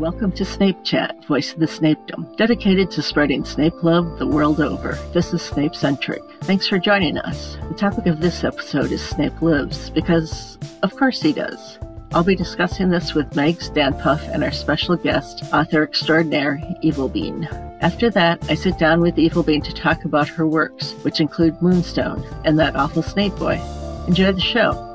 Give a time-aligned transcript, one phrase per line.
[0.00, 4.58] Welcome to Snape Chat, Voice of the Snapedom, dedicated to spreading Snape love the world
[4.58, 4.92] over.
[5.12, 6.22] This is Snape Centric.
[6.44, 7.58] Thanks for joining us.
[7.68, 11.78] The topic of this episode is Snape Lives, because of course he does.
[12.14, 17.44] I'll be discussing this with Dan Puff, and our special guest, author extraordinaire, Evilbean.
[17.82, 22.24] After that, I sit down with Evilbean to talk about her works, which include Moonstone
[22.46, 23.60] and that awful Snape boy.
[24.08, 24.89] Enjoy the show.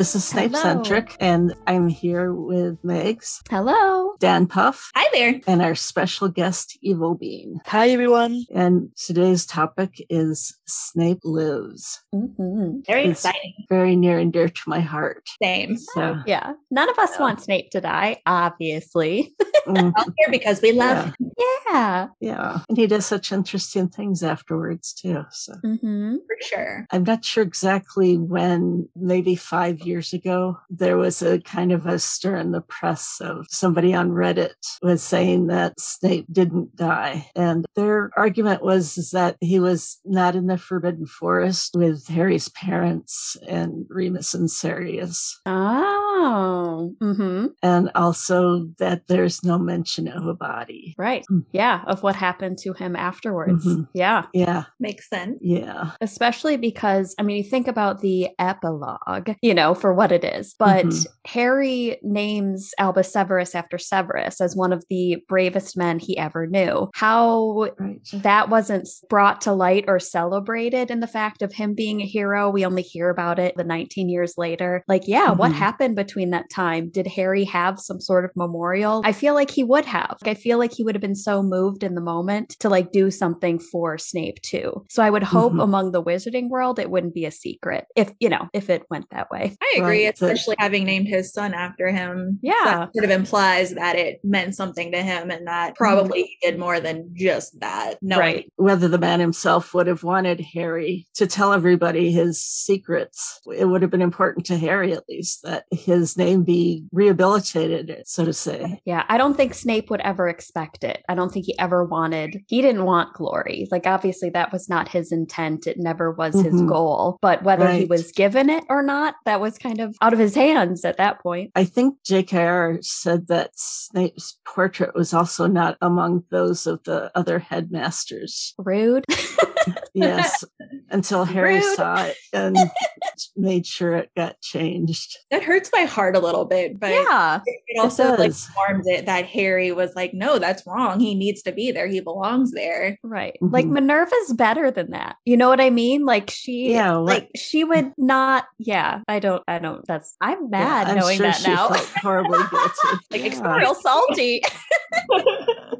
[0.00, 4.14] This is Snape Centric, and I'm here with Megs, Hello.
[4.18, 5.42] Dan Puff, Hi there.
[5.46, 7.60] and our special guest, Evil Bean.
[7.66, 8.46] Hi everyone.
[8.50, 12.00] And today's topic is Snape Lives.
[12.12, 13.54] hmm Very It's- exciting.
[13.68, 15.28] Very near and dear to my heart.
[15.42, 15.76] Same.
[15.76, 16.52] So, Yeah.
[16.70, 17.20] None of us Yeah.
[17.20, 19.34] want Snape to die, obviously.
[19.66, 21.04] mm, Out here because we love Yeah.
[21.18, 21.30] him
[21.72, 22.08] yeah.
[22.20, 22.58] yeah.
[22.68, 25.24] And he does such interesting things afterwards, too.
[25.30, 26.86] So, hmm for sure.
[26.90, 31.98] I'm not sure exactly when, maybe five years ago, there was a kind of a
[31.98, 37.30] stir in the press of somebody on Reddit was saying that Snape didn't die.
[37.36, 43.36] And their argument was that he was not in the Forbidden Forest with Harry's parents
[43.48, 45.40] and Remus and Sirius.
[45.46, 46.94] Oh.
[47.00, 50.94] hmm And also that there's no mention of a body.
[50.98, 51.24] Right.
[51.30, 51.44] Mm.
[51.52, 51.82] Yeah.
[51.86, 53.66] Of what happened to him afterwards.
[53.66, 53.88] Mhm.
[53.94, 54.26] Yeah.
[54.34, 54.64] Yeah.
[54.78, 55.38] Makes sense.
[55.40, 55.92] Yeah.
[56.00, 60.54] Especially because, I mean, you think about the epilogue, you know, for what it is.
[60.58, 61.06] But Mhm.
[61.26, 66.90] Harry names Albus Severus after Severus as one of the bravest men he ever knew.
[66.94, 68.00] How Right.
[68.12, 72.50] that wasn't brought to light or celebrated in the fact of him being a hero.
[72.50, 74.84] We only hear about it the 19 years later.
[74.88, 75.56] Like, yeah, what Mhm.
[75.56, 76.88] happened between that time?
[76.90, 79.02] Did Harry have some sort of memorial?
[79.04, 80.16] I feel like he would have.
[80.24, 83.10] I feel like he would have been so moved in the moment to like do
[83.10, 84.84] something for Snape too.
[84.88, 85.62] So I would hope Mhm.
[85.62, 89.06] among the wizarding world it wouldn't be a secret if, you know, if it went
[89.10, 89.56] that way.
[89.62, 92.38] I agree, Right, but- especially having named his son after him.
[92.42, 92.54] Yeah.
[92.64, 96.58] That sort of implies that it meant something to him and that probably he did
[96.58, 97.98] more than just that.
[98.02, 98.50] No, Right.
[98.56, 103.40] whether the man himself would have wanted Harry to tell everybody his secrets.
[103.54, 108.24] It would have been important to Harry, at least, that his name be rehabilitated, so
[108.24, 108.80] to say.
[108.84, 111.02] Yeah, I don't think Snape would ever expect it.
[111.08, 113.68] I don't think he ever wanted, he didn't want glory.
[113.70, 115.66] Like, obviously, that was not his intent.
[115.66, 116.68] It never was his Mhm.
[116.68, 117.18] goal.
[117.20, 120.34] But whether he was given it or not, that was kind of out of his
[120.34, 121.50] hands at that point.
[121.54, 127.38] I think JKR said that Snape's portrait was also not among those of the other
[127.38, 128.54] headmasters.
[128.58, 129.04] Rude.
[130.22, 130.44] Yes,
[130.90, 131.76] until Harry Rude.
[131.76, 132.56] saw it and
[133.36, 135.16] made sure it got changed.
[135.30, 137.40] that hurts my heart a little bit, but yeah.
[137.66, 138.46] it also like does.
[138.48, 141.00] informs it that Harry was like, no, that's wrong.
[141.00, 141.86] He needs to be there.
[141.86, 142.98] He belongs there.
[143.02, 143.36] Right.
[143.40, 143.72] Like Mhm.
[143.72, 145.16] Minerva's better than that.
[145.24, 146.04] You know what I mean?
[146.04, 149.00] Like she Yeah, what- like she would not yeah.
[149.08, 151.68] I don't I don't that's I'm mad Yeah, I'm knowing sure that she now.
[151.68, 153.22] felt horribly guilty.
[153.22, 153.56] Like, Yeah.
[153.56, 154.42] Real salty.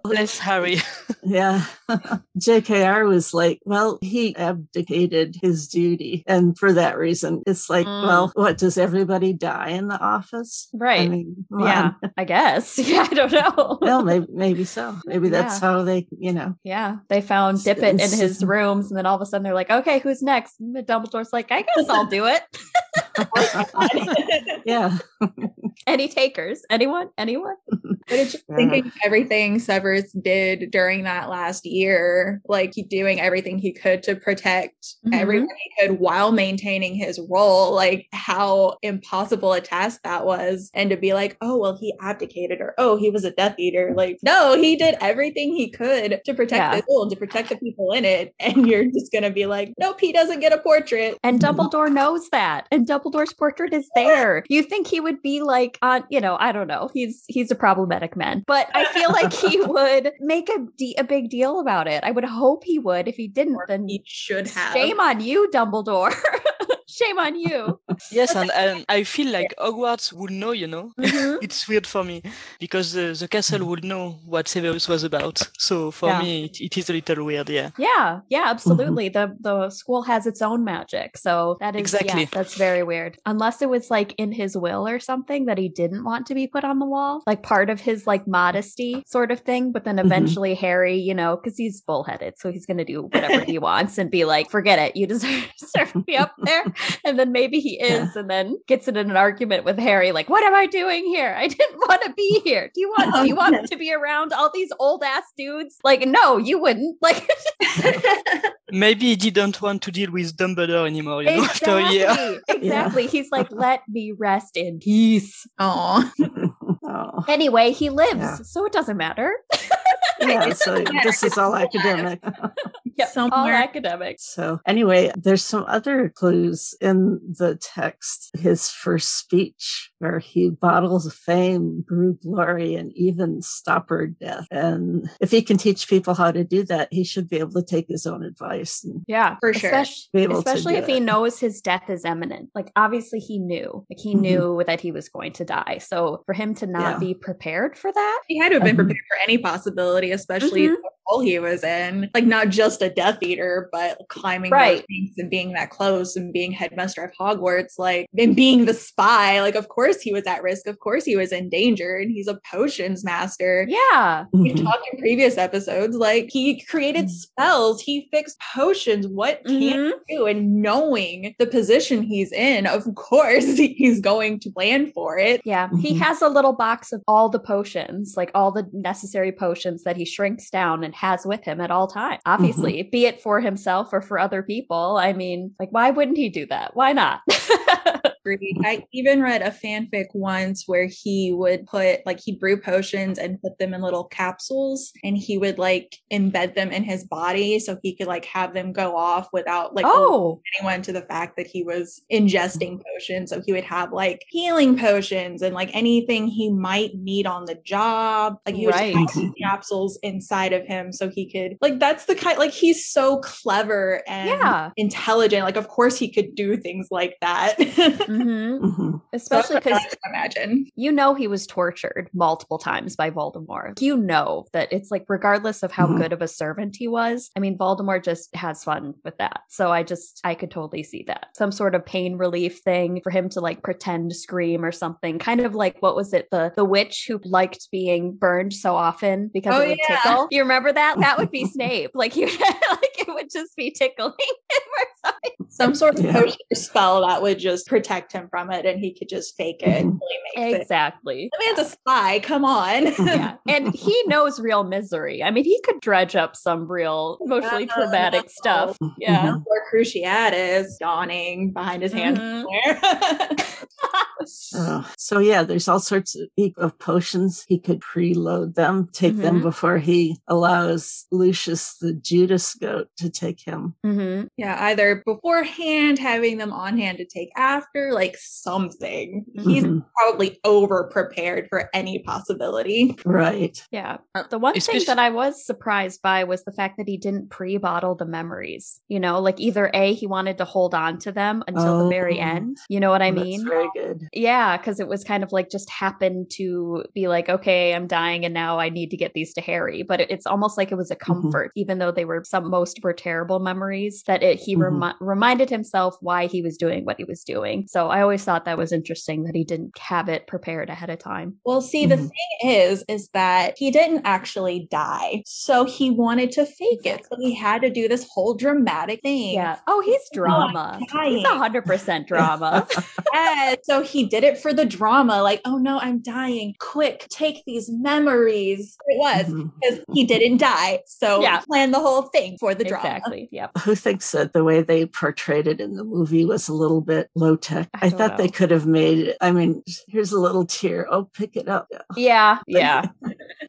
[0.02, 0.78] Bless Harry.
[1.22, 1.66] Yeah.
[2.38, 6.24] JKR was like, well, he abdicated his duty.
[6.26, 8.06] And for that reason, it's like, Mm.
[8.06, 10.68] well, what, does everybody die in the office?
[10.74, 11.10] I right.
[11.10, 11.92] mean, come yeah.
[12.02, 12.12] on.
[12.16, 12.78] I guess.
[12.90, 13.78] Yeah, I don't know.
[13.82, 14.96] Well, maybe, maybe so.
[15.04, 15.68] Maybe that's Yeah.
[15.68, 16.56] how they, you know.
[16.64, 19.70] Yeah, they found Dippet in his rooms, and then all of a sudden they're like,
[19.70, 22.42] "Okay, who's next?" And Dumbledore's like, "I guess I'll do it."
[24.64, 24.98] yeah.
[25.86, 26.62] Any takers?
[26.70, 27.10] Anyone?
[27.18, 27.56] Anyone?
[28.10, 28.56] But it's just Yeah.
[28.56, 34.16] thinking everything Severus did during that last year, like he doing everything he could to
[34.16, 35.14] protect Mhm.
[35.20, 40.70] everyone he could while maintaining his role, like how impossible a task that was.
[40.74, 43.92] And to be like, oh, well, he abdicated or oh, he was a Death Eater.
[43.96, 46.76] Like, no, he did everything he could to protect Yeah.
[46.76, 48.34] the school and to protect the people in it.
[48.50, 51.16] And you're just going to be like, nope, he doesn't get a portrait.
[51.22, 51.40] And.
[51.40, 54.44] Dumbledore knows that, and Dumbledore's portrait is there.
[54.48, 56.04] You think he would be like on?
[56.10, 56.90] You know, I don't know.
[56.94, 61.04] He's he's a problematic man, but I feel like he would make a de- a
[61.04, 62.02] big deal about it.
[62.04, 63.08] I would hope he would.
[63.08, 64.72] If he didn't, then He should have.
[64.72, 66.14] shame on you, Dumbledore.
[66.88, 67.80] shame on you.
[68.10, 70.92] Yes, and, and I feel like Hogwarts would know, you know.
[70.98, 71.38] Mhm.
[71.42, 72.22] it's weird for me
[72.58, 75.48] because the, the castle would know what Severus was about.
[75.58, 76.22] So for Yeah.
[76.22, 77.70] me, it, it is a little weird, yeah.
[77.78, 79.08] Yeah, yeah, absolutely.
[79.08, 81.16] The the school has its own magic.
[81.16, 82.22] So that is Exactly.
[82.22, 83.16] yeah, that's very weird.
[83.26, 86.46] Unless it was like in his will or something that he didn't want to be
[86.46, 89.72] put on the wall, like part of his like modesty sort of thing.
[89.72, 90.04] But then Mhm.
[90.06, 94.10] eventually Harry, you know, because he's bullheaded, so he's gonna do whatever he wants and
[94.10, 96.64] be like, forget it, you deserve, deserve to be up there.
[97.04, 100.44] And then maybe he is, and then gets in an argument with Harry, like, "What
[100.44, 101.34] am I doing here?
[101.36, 102.70] I didn't want to be here.
[102.74, 103.14] Do you want?
[103.14, 105.78] Do you want oh, to be around all these old ass dudes?
[105.84, 106.96] Like, no, you wouldn't.
[107.10, 107.28] Like,
[108.72, 112.08] Maybe he didn't want to deal with Dumbledore anymore, you know, after a year.
[112.08, 113.06] exactly, exactly.
[113.08, 115.46] He's like, let me rest in peace.
[115.58, 116.12] Aw.
[116.84, 117.24] oh.
[117.28, 118.36] Anyway, he lives, Yeah.
[118.36, 119.32] so it doesn't matter.
[120.20, 122.20] Yeah, so this is all academic.
[122.96, 123.54] Yep, all Somewhere.
[123.54, 124.26] academics.
[124.34, 128.30] So anyway, there's some other clues in the text.
[128.38, 134.46] His first speech, where he bottles fame, brew glory, and even stopper death.
[134.50, 137.62] And if he can teach people how to do that, he should be able to
[137.62, 138.84] take his own advice.
[138.84, 139.70] And Yeah, For sure.
[139.70, 142.50] Especially, Be able to especially do if he knows his death is imminent.
[142.54, 144.20] Like obviously he knew, like he Mhm.
[144.20, 145.78] knew that he was going to die.
[145.80, 146.98] So for him to not Yeah.
[146.98, 148.80] be prepared for that, He had to have been Mhm.
[148.80, 150.76] prepared for any possibility, especially Mhm.
[150.76, 152.08] the role he was in.
[152.14, 154.76] Like not just a Death Eater, but climbing Right.
[154.76, 158.74] those things and being that close and being headmaster of Hogwarts, like and being the
[158.74, 159.40] spy.
[159.40, 160.66] Like of course he was at risk.
[160.66, 163.66] Of course he was in danger, and he's a potions master.
[163.68, 164.64] yeah, We've Mhm.
[164.64, 167.10] talked in previous episodes, like he created Mhm.
[167.10, 169.06] spells, he fixed potions.
[169.08, 169.92] What can Mhm.
[170.06, 170.26] he do?
[170.26, 175.40] And knowing the position he's in, of course he's going to plan for it.
[175.44, 175.68] yeah.
[175.80, 175.98] He Mhm.
[175.98, 179.99] has a little box of all the potions, like all the necessary potions that he
[180.04, 182.18] shrinks down and has with him at all times.
[182.18, 182.32] Mm-hmm.
[182.32, 184.96] Obviously, be it for himself or for other people.
[184.98, 186.74] I mean, like, why wouldn't he do that?
[186.74, 187.20] Why not?
[188.64, 193.40] I even read a fanfic once where he would put like he'd brew potions and
[193.40, 197.78] put them in little capsules and he would like embed them in his body so
[197.82, 201.46] he could like have them go off without like oh, anyone to the fact that
[201.46, 203.30] he was ingesting potions.
[203.30, 207.54] So he would have like healing potions and like anything he might need on the
[207.64, 208.36] job.
[208.44, 208.94] Like he would Right.
[208.94, 212.86] have these capsules inside of him so he could like that's the kind like he's
[212.86, 214.70] so clever and Yeah.
[214.76, 215.44] intelligent.
[215.44, 217.56] Like of course he could do things like that.
[218.16, 219.00] hmm Mhm.
[219.12, 220.66] especially So that's because can imagine.
[220.74, 223.80] you know he was tortured multiple times by Voldemort.
[223.80, 225.96] You know that it's like regardless of how Mhm.
[225.98, 229.40] good of a servant he was, I mean Voldemort just has fun with that.
[229.48, 231.26] So I just I could totally see that.
[231.36, 235.18] Some sort of pain relief thing for him to like pretend scream or something.
[235.18, 239.30] Kind of like what was it the the witch who liked being burned so often
[239.32, 239.96] because Oh, it would yeah.
[240.02, 240.28] tickle.
[240.30, 240.96] You remember that?
[241.00, 241.90] That would be Snape.
[241.94, 242.26] Like you
[242.70, 244.89] like it would just be tickling him or something.
[245.48, 246.12] Some sort of Yeah.
[246.12, 249.84] potion spell that would just protect him from it and he could just fake it
[249.84, 249.90] Mhm.
[249.92, 250.60] until he makes it.
[250.62, 251.28] Exactly.
[251.38, 252.86] The man's a spy, come on.
[253.06, 253.34] yeah.
[253.48, 255.22] And he knows real misery.
[255.22, 257.74] I mean, he could dredge up some real emotionally Yeah.
[257.74, 258.76] traumatic stuff.
[258.98, 259.32] Yeah.
[259.32, 259.44] Mhm.
[259.44, 262.42] Poor Cruciatus yawning behind his hand Mhm.
[262.44, 263.36] somewhere.
[264.54, 267.44] Oh, so yeah, there's all sorts of, of potions.
[267.48, 269.42] He could preload them, take them Mhm.
[269.42, 273.74] before he allows Lucius the Judas goat to take him.
[273.82, 279.24] hmm yeah, either beforehand, having them on hand to take after, like something.
[279.34, 279.84] He's Mhm.
[279.96, 282.96] probably over prepared for any possibility.
[283.04, 283.62] Right.
[283.70, 283.98] Yeah.
[284.30, 287.56] The one thing that I was surprised by was the fact that he didn't pre
[287.58, 288.80] bottle the memories.
[288.88, 292.18] You know, like either A, he wanted to hold on to them until the very
[292.20, 292.24] Oh.
[292.24, 292.56] end.
[292.68, 293.46] You know what I That's mean?
[293.46, 294.08] very good.
[294.12, 298.24] Yeah, because it was kind of like just happened to be like, okay, I'm dying
[298.24, 299.82] and now I need to get these to Harry.
[299.82, 302.80] But it- it's almost like it was a comfort, even though they were some most
[302.82, 304.60] were terrible memories, that it, he Mhm.
[304.80, 307.66] Remi- reminded himself why he was doing what he was doing.
[307.68, 310.98] So I always thought that was interesting that he didn't have it prepared ahead of
[310.98, 311.36] time.
[311.44, 312.08] Well, see, the Mhm.
[312.10, 315.22] thing is, is that he didn't actually die.
[315.26, 317.04] So he wanted to fake it.
[317.10, 319.34] So he had to do this whole dramatic thing.
[319.34, 319.56] Yeah.
[319.66, 320.78] Oh, he's drama.
[321.04, 322.66] He's a hundred percent drama.
[323.14, 326.54] Yeah, so he did it for the drama, like, oh no, I'm dying.
[326.58, 328.76] Quick, take these memories.
[328.86, 329.50] It was Mhm.
[329.60, 330.80] because he didn't die.
[330.86, 331.40] So Yeah.
[331.40, 332.88] plan the whole thing for the drama.
[332.88, 333.28] exactly.
[333.30, 333.58] Yep.
[333.58, 337.10] Who thinks that the way they portrayed it in the movie was a little bit
[337.16, 337.68] low tech?
[337.74, 339.16] I I, thought they could have made it.
[339.20, 340.86] I mean, here's a little tear.
[340.90, 341.66] Oh, pick it up.
[341.96, 342.38] Yeah.
[342.46, 342.86] Yeah.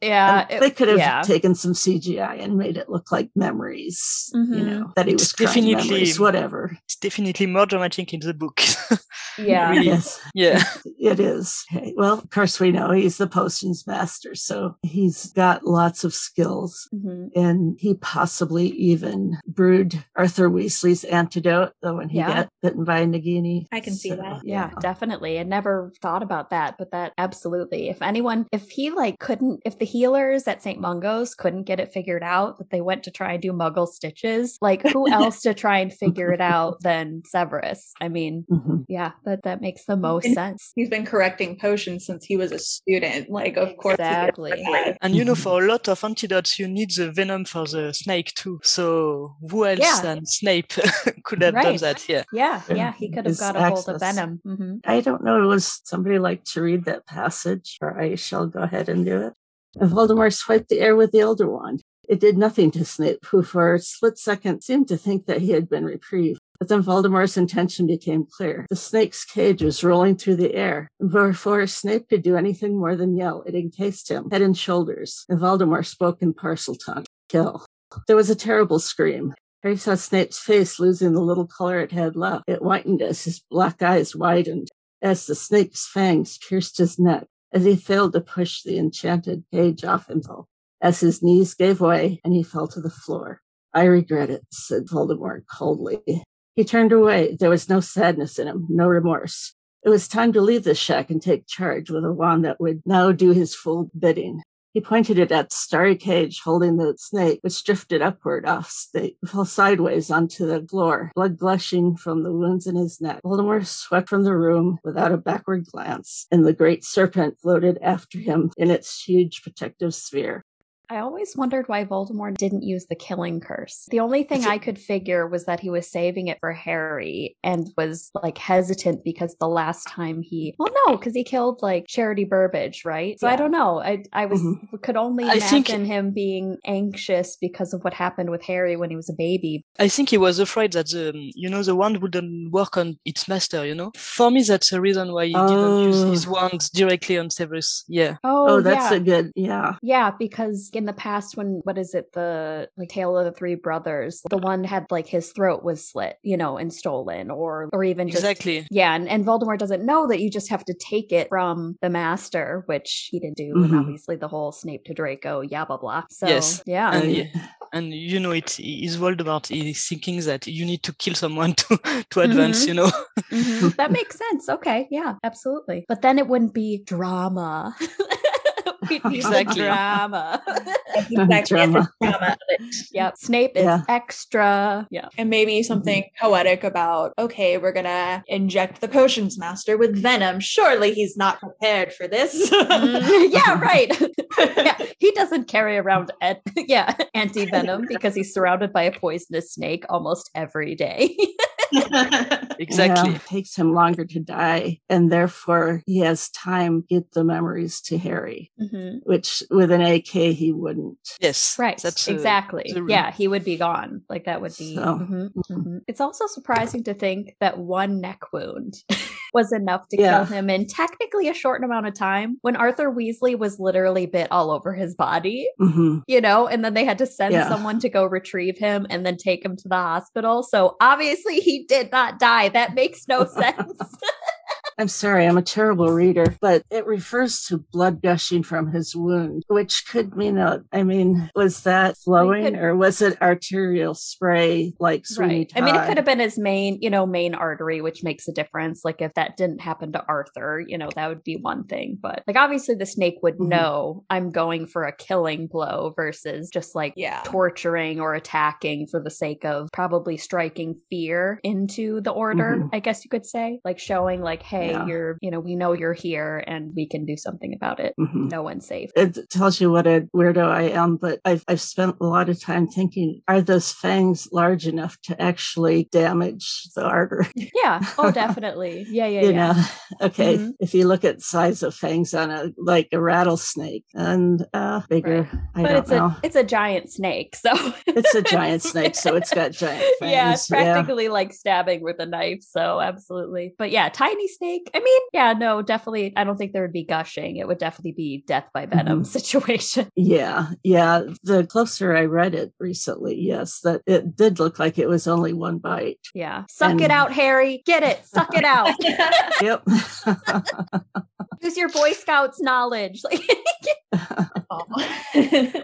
[0.01, 0.41] Yeah.
[0.49, 1.21] And it- they could have yeah.
[1.21, 4.29] taken some CGI and made it look like memories.
[4.33, 4.65] You Mhm.
[4.65, 6.77] know that he It's was crying definitely- memories, whatever.
[6.85, 8.59] It's definitely more dramatic in the book.
[9.37, 9.69] Yeah.
[9.69, 9.85] Really?
[9.85, 10.61] Yes, yeah.
[10.99, 11.63] it is.
[11.73, 11.93] Okay.
[11.95, 16.89] Well, of course, we know he's the potions master, so he's got lots of skills.
[16.93, 17.29] Mhm.
[17.35, 22.33] And he possibly even brewed Arthur Weasley's antidote, though when he Yeah.
[22.43, 23.65] got bitten by Nagini.
[23.71, 24.41] I can see that.
[24.43, 25.39] Yeah, definitely.
[25.39, 27.89] I never thought about that, but that absolutely.
[27.89, 30.79] If anyone, if he like couldn't, if the healers at St.
[30.79, 34.57] Mungo's couldn't get it figured out, that they went to try and do muggle stitches,
[34.61, 37.93] like who else to try and figure it out than Severus?
[38.01, 38.85] I mean, Mhm.
[38.87, 40.71] yeah, that, that makes the most And- sense.
[40.75, 43.29] He's been correcting potions since he was a student.
[43.29, 44.51] Like, of course, Exactly.
[45.01, 48.33] And you know, for a lot of antidotes, you need the venom for the snake
[48.35, 48.59] too.
[48.63, 49.99] So who else Yeah.
[50.01, 50.71] than Snape
[51.23, 51.79] could have have Right.
[51.79, 52.07] done that.
[52.09, 52.23] Yeah.
[52.31, 52.75] Yeah, Yeah.
[52.75, 54.15] yeah, he could have got a hold of access.
[54.15, 54.41] Venom.
[54.43, 55.41] hmm I don't know.
[55.43, 59.17] It was somebody like to read that passage, or I shall go ahead and do
[59.27, 59.33] it?
[59.79, 61.81] And Voldemort swiped the air with the Elder Wand.
[62.09, 65.51] It did nothing to Snape, who for a split second seemed to think that he
[65.51, 66.39] had been reprieved.
[66.59, 68.65] But then Voldemort's intention became clear.
[68.69, 72.95] The snake's cage was rolling through the air, and before Snape could do anything more
[72.95, 77.05] than yell, it encased him, head and shoulders, and Voldemort spoke in Parseltongue.
[77.29, 77.65] Kill.
[78.07, 79.33] There was a terrible scream.
[79.63, 82.45] Harry saw Snape's face losing the little color it had left.
[82.47, 84.69] It whitened as his black eyes widened,
[85.01, 89.83] as the snake's fangs pierced his neck, as he failed to push the enchanted cage
[89.83, 90.21] off him,
[90.81, 93.41] as his knees gave way and he fell to the floor.
[93.73, 96.23] I regret it, said Voldemort coldly.
[96.55, 97.37] He turned away.
[97.39, 99.53] There was no sadness in him, no remorse.
[99.83, 102.81] It was time to leave the shack and take charge with a wand that would
[102.85, 104.41] now do his full bidding.
[104.73, 109.43] He pointed it at starry cage holding the snake, which drifted upward off Snape, fell
[109.43, 113.21] sideways onto the floor, blood gushing from the wounds in his neck.
[113.21, 118.17] Voldemort swept from the room without a backward glance, and the great serpent floated after
[118.17, 120.45] him in its huge protective sphere.
[120.91, 123.87] I always wondered why Voldemort didn't use the killing curse.
[123.89, 127.69] The only thing I could figure was that he was saving it for Harry and
[127.77, 132.25] was like hesitant because the last time he, well, no, because he killed like Charity
[132.25, 133.17] Burbage, right?
[133.21, 133.81] So I don't know.
[133.81, 134.81] I I was Mhm.
[134.81, 138.89] could only I think- imagine him being anxious because of what happened with Harry when
[138.89, 139.63] he was a baby.
[139.79, 143.27] I think he was afraid that the you know the wand wouldn't work on its
[143.29, 143.65] master.
[143.65, 146.11] You know, for me that's the reason why he didn't use Oh.
[146.11, 147.85] his wand directly on Severus.
[147.87, 148.97] Yeah, Oh, Oh, that's yeah.
[148.97, 149.75] a good, yeah.
[149.81, 153.55] Yeah, because in the past, when what is it, the like Tale of the Three
[153.55, 157.83] Brothers, the one had like his throat was slit, you know, and stolen, or or
[157.83, 158.67] even just exactly.
[158.71, 161.89] yeah, and, and Voldemort doesn't know that you just have to take it from the
[161.89, 163.79] master, which he didn't do, and Mhm.
[163.79, 166.03] obviously the whole Snape to Draco, yeah, blah blah.
[166.09, 166.63] So Yes.
[166.65, 167.25] yeah, And, Uh, yeah,
[167.73, 171.77] and you know it is Voldemort is thinking that you need to kill someone to
[172.11, 172.63] to advance.
[172.63, 172.67] Mhm.
[172.69, 172.91] You know.
[173.31, 173.75] Mhm.
[173.77, 174.49] that makes sense.
[174.49, 175.85] Okay, yeah, absolutely.
[175.87, 177.75] But then it wouldn't be drama.
[178.89, 179.63] Exactly.
[179.65, 180.41] drama.
[181.11, 181.89] exactly Drama.
[181.99, 182.37] the drama
[182.91, 183.81] yep, Snape is Yeah.
[183.89, 184.87] extra.
[184.91, 185.09] Yeah.
[185.17, 190.39] And maybe something poetic about, okay, we're gonna inject the potions master with venom.
[190.39, 192.51] Surely he's not prepared for this.
[192.61, 193.91] Mm, yeah, right.
[194.57, 199.53] yeah, he doesn't carry around ed- yeah anti venom because he's surrounded by a poisonous
[199.53, 201.15] snake almost every day.
[202.59, 203.11] Exactly.
[203.11, 207.23] Yeah, it takes him longer to die, and therefore he has time to get the
[207.23, 208.99] memories to Harry, Mhm.
[209.03, 210.80] which with an AK he wouldn't.
[211.19, 211.55] Yes.
[211.59, 212.71] Right, That's exactly.
[212.73, 214.01] the- yeah, he would be gone.
[214.09, 214.75] Like that would be.
[214.75, 215.81] So, mhm, mhm.
[215.87, 218.75] It's also surprising to think that one neck wound
[219.33, 220.17] was enough to Yeah.
[220.25, 222.37] kill him in technically a short amount of time.
[222.41, 226.73] When Arthur Weasley was literally bit all over his body, hmm you know, and then
[226.73, 227.47] they had to send Yeah.
[227.47, 230.43] someone to go retrieve him and then take him to the hospital.
[230.43, 232.49] So obviously he did not die.
[232.49, 233.81] That makes no sense.
[234.81, 239.43] I'm sorry, I'm a terrible reader, but it refers to blood gushing from his wound,
[239.47, 245.05] which could mean, that, I mean, was that flowing or was it arterial spray like
[245.05, 245.53] Sweeney right.
[245.55, 248.31] I mean, it could have been his main, you know, main artery, which makes a
[248.31, 248.83] difference.
[248.83, 251.99] Like if that didn't happen to Arthur, you know, that would be one thing.
[252.01, 253.49] But like obviously the snake would Mhm.
[253.49, 257.21] know I'm going for a killing blow versus just like yeah.
[257.25, 262.69] torturing or attacking for the sake of probably striking fear into the order, Mhm.
[262.73, 263.59] I guess you could say.
[263.63, 264.85] Like showing like, hey, Yeah.
[264.87, 267.93] you're, you know, we know you're here and we can do something about it.
[267.99, 268.31] Mhm.
[268.31, 268.91] No one's safe.
[268.95, 272.39] It tells you what a weirdo I am, but I've, I've spent a lot of
[272.39, 277.27] time thinking, are those fangs large enough to actually damage the artery?
[277.63, 277.81] Yeah.
[277.97, 278.85] Oh, definitely.
[278.89, 279.53] Yeah, yeah, you yeah.
[279.53, 279.63] know,
[280.07, 280.51] okay, Mhm.
[280.59, 285.27] if you look at size of fangs on a, like a rattlesnake and uh, bigger,
[285.55, 286.05] I But don't it's know.
[286.05, 287.51] a it's a giant snake, so
[287.87, 290.11] It's a giant snake, so it's got giant fangs.
[290.11, 292.41] yeah, it's practically like stabbing with a knife.
[292.41, 294.60] So absolutely, but yeah, tiny snake.
[294.73, 296.13] I mean, yeah, no, definitely.
[296.15, 297.37] I don't think there would be gushing.
[297.37, 299.05] It would definitely be death by venom Mhm.
[299.07, 299.87] situation.
[299.95, 301.03] Yeah, yeah.
[301.23, 305.33] The closer I read it recently, yes, that it did look like it was only
[305.33, 305.99] one bite.
[306.13, 307.61] Yeah, suck it out, Harry.
[307.65, 308.69] Get it, suck it out.
[309.41, 309.63] Yep.
[311.41, 313.01] Use your Boy Scouts knowledge.
[313.03, 313.21] Like,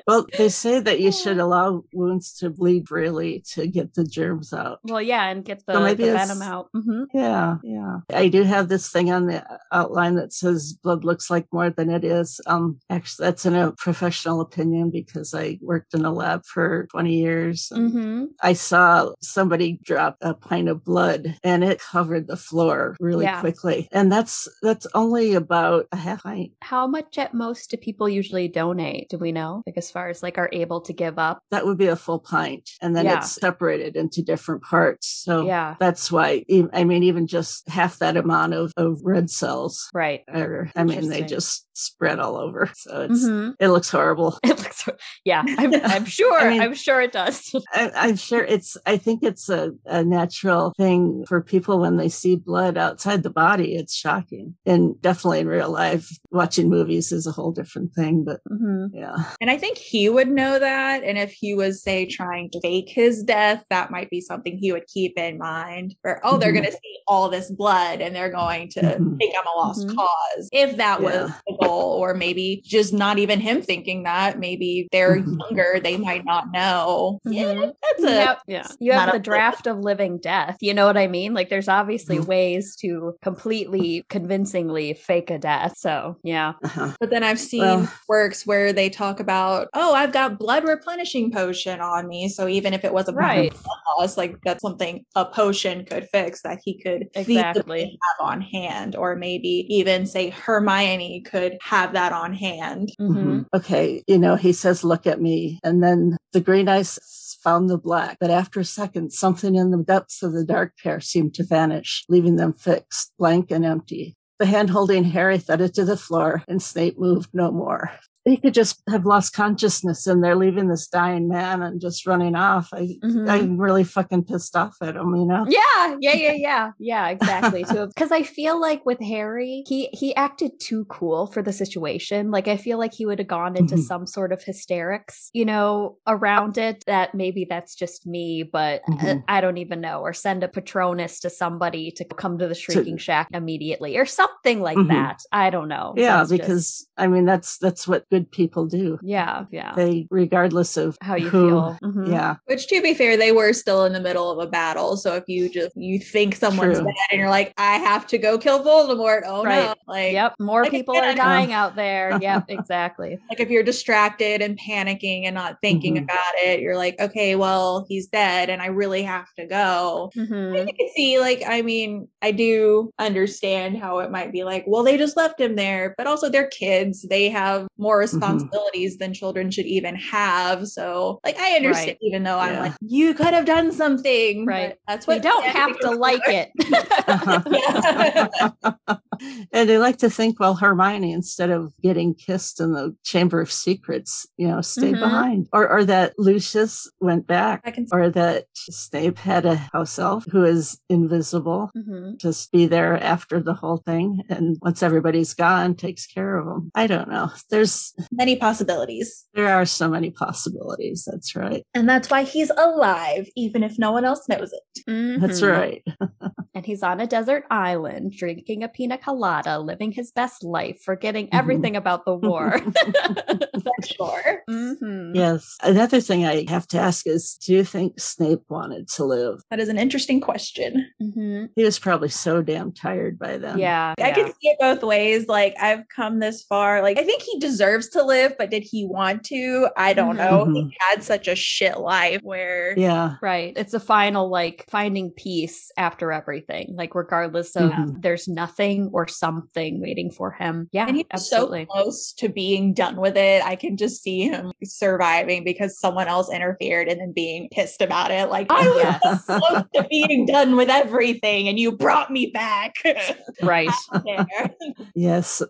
[0.07, 4.53] well, they say that you should allow wounds to bleed freely to get the germs
[4.53, 4.79] out.
[4.83, 6.69] well, yeah, and get the, So the venom out.
[6.73, 7.97] hmm Yeah, yeah.
[8.11, 11.69] I do have this this thing on the outline that says blood looks like more
[11.69, 12.39] than it is.
[12.47, 17.13] Um, actually, that's in a professional opinion because I worked in a lab for 20
[17.13, 17.69] years.
[17.71, 18.25] and Mm-hmm.
[18.43, 23.39] I saw somebody drop a pint of blood and it covered the floor really Yeah.
[23.39, 23.87] quickly.
[23.91, 26.51] And that's that's only about a half pint.
[26.61, 29.09] How much at most do people usually donate?
[29.09, 29.63] Do we know?
[29.65, 31.39] Like as far as like are able to give up?
[31.51, 32.69] That would be a full pint.
[32.81, 33.17] And then Yeah.
[33.19, 35.07] it's separated into different parts.
[35.07, 35.75] So Yeah.
[35.79, 40.23] that's why, I mean, even just half that amount of, of red cells Right.
[40.33, 42.71] are, I mean, they just spread all over.
[42.75, 43.53] So it's, Mhm.
[43.59, 44.37] it looks horrible.
[44.43, 44.87] It looks.
[45.23, 46.39] Yeah, I'm, I'm sure.
[46.39, 47.53] I mean- I'm sure it does.
[47.73, 52.09] I, I'm sure it's, I think it's a, a natural thing for people when they
[52.09, 53.75] see blood outside the body.
[53.75, 54.55] It's shocking.
[54.65, 58.23] And definitely in real life, watching movies is a whole different thing.
[58.23, 59.15] But hmm yeah.
[59.39, 61.03] And I think he would know that.
[61.03, 64.71] And if he was, say, trying to fake his death, that might be something he
[64.71, 65.93] would keep in mind.
[66.03, 66.55] Or, oh, they're Mhm.
[66.55, 69.17] going to see all this blood and they're going to Mhm.
[69.17, 69.95] think I'm a lost Mhm.
[69.95, 70.49] cause.
[70.51, 75.17] If that was the goal, or maybe just not even him thinking that, maybe they're
[75.17, 75.39] Mhm.
[75.39, 77.19] younger, they might not know.
[77.25, 77.73] Yeah, Mhm.
[77.83, 78.11] that's You a.
[78.25, 78.67] have, yeah.
[78.79, 80.57] You have not the a- draft of living death.
[80.61, 81.33] You know what I mean?
[81.33, 82.25] Like there's obviously Mhm.
[82.27, 85.73] ways to completely convincingly fake a death.
[85.77, 86.53] So yeah.
[86.63, 86.93] Uh-huh.
[86.99, 91.31] But then I've seen Well- works where they talk about, oh, I've got blood replenishing
[91.31, 92.29] potion on me.
[92.29, 93.51] So even if it was a Right.
[93.51, 97.61] blood loss, like that's something a potion could fix that he could Exactly.
[97.63, 98.95] feasibly have on hand.
[98.95, 102.91] Or maybe even say Hermione could have that on hand.
[102.99, 103.17] Mm-hmm.
[103.17, 103.45] Mhm.
[103.53, 104.03] Okay.
[104.07, 105.59] You know, he says, look at me.
[105.63, 106.99] And then the green eyes
[107.43, 108.17] found the black.
[108.19, 112.03] But after a second, something in the depths of the dark pair seemed to vanish,
[112.09, 114.15] leaving them fixed, blank and empty.
[114.39, 117.91] The hand holding Harry thudded to the floor and Snape moved no more.
[118.27, 122.35] He could just have lost consciousness and they're leaving this dying man and just running
[122.35, 122.67] off.
[122.73, 123.29] I, Mhm.
[123.29, 125.45] I'm really fucking pissed off at him, you know?
[125.47, 127.63] Yeah, yeah, yeah, yeah, yeah, exactly.
[127.63, 132.29] So, because I feel like with Harry, he he acted too cool for the situation.
[132.29, 133.83] Like, I feel like he would have gone into Mhm.
[133.83, 136.83] some sort of hysterics, you know, around it.
[136.85, 139.23] That maybe that's just me, but uh, Mhm.
[139.29, 140.01] I don't even know.
[140.01, 144.59] Or send a Patronus to somebody to come to the Shrieking Shack immediately, or something
[144.59, 144.89] like Mhm.
[144.89, 145.19] that.
[145.31, 145.93] I don't know.
[145.95, 148.97] Yeah, That's just- because I mean, that's, that's what good people do.
[149.03, 149.73] yeah, yeah.
[149.75, 151.77] They, regardless of How you who- feel?
[151.83, 152.11] Mhm.
[152.11, 152.35] Yeah.
[152.45, 154.97] Which to be fair, they were still in the middle of a battle.
[154.97, 156.85] So if you just you think someone's True.
[156.85, 159.21] dead and you're like, I have to go kill Voldemort.
[159.25, 159.73] Oh no.
[159.87, 162.17] Like Yep, more like, people are dying out there.
[162.27, 163.17] Yep, exactly.
[163.29, 166.03] like if you're distracted and panicking and not thinking Mhm.
[166.03, 170.09] about it, you're like, okay, well, he's dead and I really have to go.
[170.15, 170.53] Mhm.
[170.61, 174.83] I can see, like, I mean, I do understand how it might be like, well,
[174.83, 177.03] they just left him there, but also they're kids.
[177.09, 178.17] They have more Mm-hmm.
[178.19, 180.67] responsibilities than children should even have.
[180.67, 181.97] So, like, I understand, Right.
[182.01, 184.45] even though I'm like, you could have done something.
[184.45, 184.75] but Right.
[184.87, 186.51] That's We what don't have to like it.
[189.51, 193.51] and they like to think, well, Hermione, instead of getting kissed in the Chamber of
[193.51, 194.99] Secrets, you know, stayed Mhm.
[194.99, 195.47] behind.
[195.53, 197.61] Or, or that Lucius went back.
[197.65, 202.17] I can- Or that Snape had a house elf who is invisible, Mhm.
[202.17, 204.21] just be there after the whole thing.
[204.29, 206.71] And once everybody's gone, takes care of them.
[206.75, 207.29] I don't know.
[207.49, 209.25] There's, Many possibilities.
[209.33, 211.07] there are so many possibilities.
[211.09, 211.63] That's right.
[211.73, 215.19] And that's why he's alive, even if no one else knows it.
[215.21, 215.51] That's Mhm.
[215.51, 215.83] right.
[216.55, 221.27] And he's on a desert island, drinking a pina colada, living his best life, forgetting
[221.27, 221.37] Mhm.
[221.37, 222.57] everything about the war.
[223.63, 224.41] For sure.
[224.49, 225.11] Mhm.
[225.15, 225.55] Yes.
[225.61, 229.41] Another thing I have to ask is do you think Snape wanted to live?
[229.51, 230.87] That is an interesting question.
[230.99, 231.49] Mhm.
[231.55, 233.59] He was probably so damn tired by then.
[233.59, 233.93] Yeah.
[233.99, 234.13] I yeah.
[234.15, 235.27] can see it both ways.
[235.27, 236.81] Like I've come this far.
[236.81, 237.37] Like I think he
[237.77, 239.69] deserves to live, but did he want to?
[239.77, 240.45] I don't know.
[240.45, 240.69] He Mhm.
[240.79, 243.15] had such a shit life where Yeah.
[243.21, 243.53] Right.
[243.55, 246.73] It's a final, like, finding peace after everything.
[246.75, 248.01] Like, regardless of Mhm.
[248.01, 250.69] there's nothing or something waiting for him.
[250.71, 250.87] Yeah.
[250.87, 251.65] and he's absolutely.
[251.69, 253.43] so close to being done with it.
[253.45, 258.11] I can just see him surviving because someone else interfered and then being pissed about
[258.11, 258.29] it.
[258.29, 259.25] Like I was Yes.
[259.25, 262.75] so close to being done with everything, and you brought me back.
[263.43, 263.69] right.
[264.95, 265.41] Yes.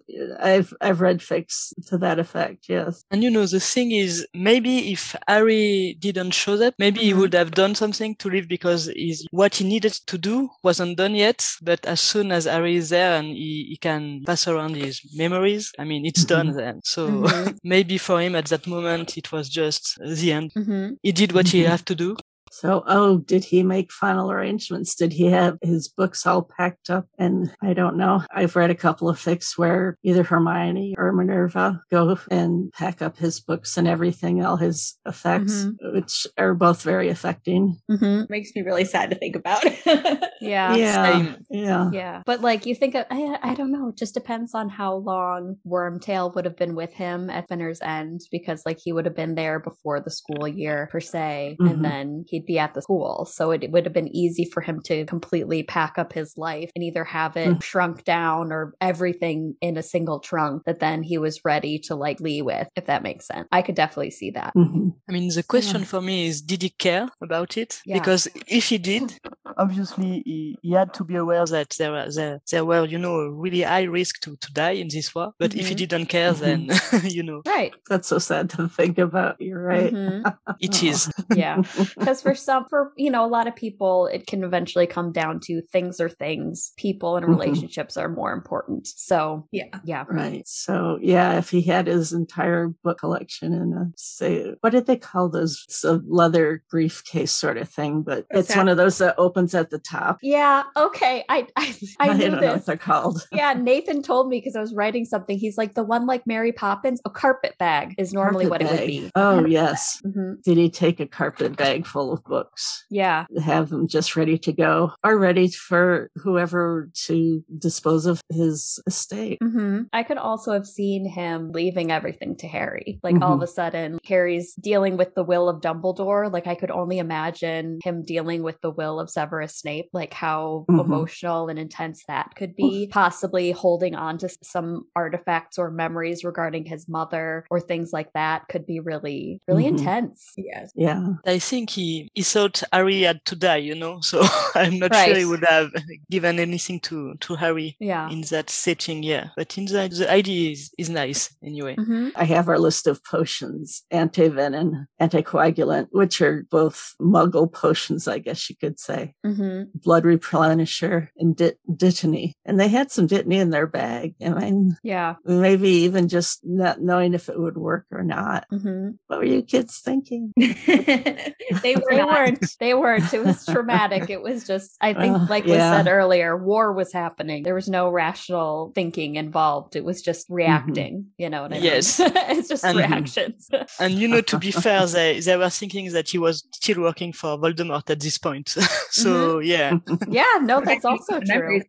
[0.42, 2.66] I've I've read fics to that effect.
[2.70, 3.04] Yes.
[3.12, 7.18] And you know, the thing is, maybe if Harry didn't show up, maybe he Mhm.
[7.20, 11.16] would have done something to live because he's, what he needed to do wasn't done
[11.16, 11.46] yet.
[11.62, 15.72] But as soon as Harry is there and he, he can pass around his memories,
[15.80, 16.82] I mean, it's done then.
[16.84, 17.58] So Mhm.
[17.64, 20.52] maybe for him at that moment, it was just the end.
[20.54, 21.68] hmm He did what he Mhm.
[21.70, 22.16] had to do.
[22.52, 24.96] So, oh, did he make final arrangements?
[24.96, 27.08] Did he have his books all packed up?
[27.18, 28.24] And I don't know.
[28.34, 33.18] I've read a couple of fics where either Hermione or Minerva go and pack up
[33.18, 35.94] his books and everything, all his effects, Mhm.
[35.94, 37.78] which are both very affecting.
[37.92, 38.24] Mm-hmm.
[38.30, 39.64] Makes me really sad to think about.
[40.40, 40.76] Yeah.
[40.76, 41.12] yeah.
[41.14, 41.36] Same.
[41.50, 41.90] Yeah.
[41.92, 42.22] Yeah.
[42.24, 45.56] But like you think of, I, I don't know, it just depends on how long
[45.68, 49.34] Wormtail would have been with him at Spinner's End because like he would have been
[49.34, 51.72] there before the school year per se, Mhm.
[51.72, 53.26] and then he'd be at the school.
[53.26, 56.84] So it would have been easy for him to completely pack up his life and
[56.84, 57.64] either have it Mm.
[57.64, 62.20] shrunk down or everything in a single trunk that then he was ready to like
[62.20, 63.48] leave with, if that makes sense.
[63.52, 64.54] I could definitely see that.
[64.56, 64.94] Mhm.
[65.08, 67.82] I mean, the question for me is, did he care about it?
[67.86, 68.00] Yeah.
[68.00, 69.14] Because if he did,
[69.58, 73.16] obviously he, he had to be aware that there were there, there were you know
[73.16, 75.34] a really high risk to, to die in this war.
[75.40, 75.78] But if he Mhm.
[75.78, 76.70] didn't care, then
[77.04, 77.74] you know Right.
[77.90, 79.40] That's so sad to think about.
[79.40, 79.94] You're right.
[79.94, 80.36] Mhm.
[80.60, 81.10] it is.
[81.36, 81.62] Yeah.
[81.98, 85.40] because for some for you know a lot of people it can eventually come down
[85.40, 87.30] to things are things people and Mhm.
[87.30, 89.66] relationships are more important so yeah.
[89.84, 90.48] yeah Right.
[90.48, 94.96] So yeah, if he had his entire book collection in a say what did they
[94.98, 95.64] call those?
[95.68, 99.54] It's a leather briefcase sort of thing, but A it's one of those that opens
[99.56, 100.18] at the top.
[100.22, 103.28] yeah okay i i, I knew don't know what they're called.
[103.32, 106.52] yeah nathan told me because i was writing something he's like the one like mary
[106.52, 110.02] poppins a carpet bag is normally Carpet what it would be Oh yes.
[110.04, 112.86] hmm Did he take a carpet bag full of books?
[112.90, 118.80] yeah Have them just ready to go or ready for whoever to dispose of his
[118.88, 119.38] estate.
[119.42, 123.00] hmm I could also have seen him leaving everything to Harry.
[123.04, 126.32] Like all of a sudden, Harry's dealing with the will of Dumbledore.
[126.32, 130.66] Like I could only imagine him dealing with the will of Severus Snape, like how
[130.70, 130.80] Mhm.
[130.86, 132.88] emotional and intense that could be.
[132.92, 138.48] Possibly holding on to some artifacts or memories regarding his mother or things like that
[138.50, 139.80] could be really, really Mhm.
[139.80, 140.34] intense.
[140.38, 140.72] Yes.
[140.76, 141.14] Yeah.
[141.26, 144.24] I think he, he thought Harry had to die, you know, so
[144.56, 145.70] I'm not sure he would have
[146.10, 148.10] given anything to, to Harry Yeah.
[148.10, 149.30] in that setting, yeah.
[149.36, 151.76] But in the, the idea is, is nice anyway.
[151.76, 158.20] hmm I have our list of potions, antivenin, anticoagulant, which are both muggle potions, I
[158.20, 159.14] guess you could say.
[159.24, 162.34] hmm Blood replenisher and dit- dittany.
[162.46, 164.16] And they had some dittany in their bag.
[164.24, 165.16] I mean, Yeah.
[165.26, 168.46] maybe even just not knowing if it would work or not.
[168.50, 170.34] hmm What were you kids thinking?
[170.38, 172.14] they were They not.
[172.16, 172.46] weren't.
[172.60, 173.14] They weren't.
[173.14, 174.10] It was traumatic.
[174.10, 175.78] It was just, I think, Uh, like was yeah.
[175.78, 177.44] said earlier, war was happening.
[177.44, 179.76] There was no rational thinking involved.
[179.76, 181.08] It was just reacting.
[181.18, 181.64] You know what I mean?
[181.64, 182.00] Yes.
[182.04, 183.50] it's just And- reactions.
[183.80, 187.14] And you know, to be fair, they, they were thinking that he was still working
[187.14, 188.50] for Voldemort at this point.
[188.90, 189.78] so yeah,
[190.10, 191.62] yeah, no, that's also true.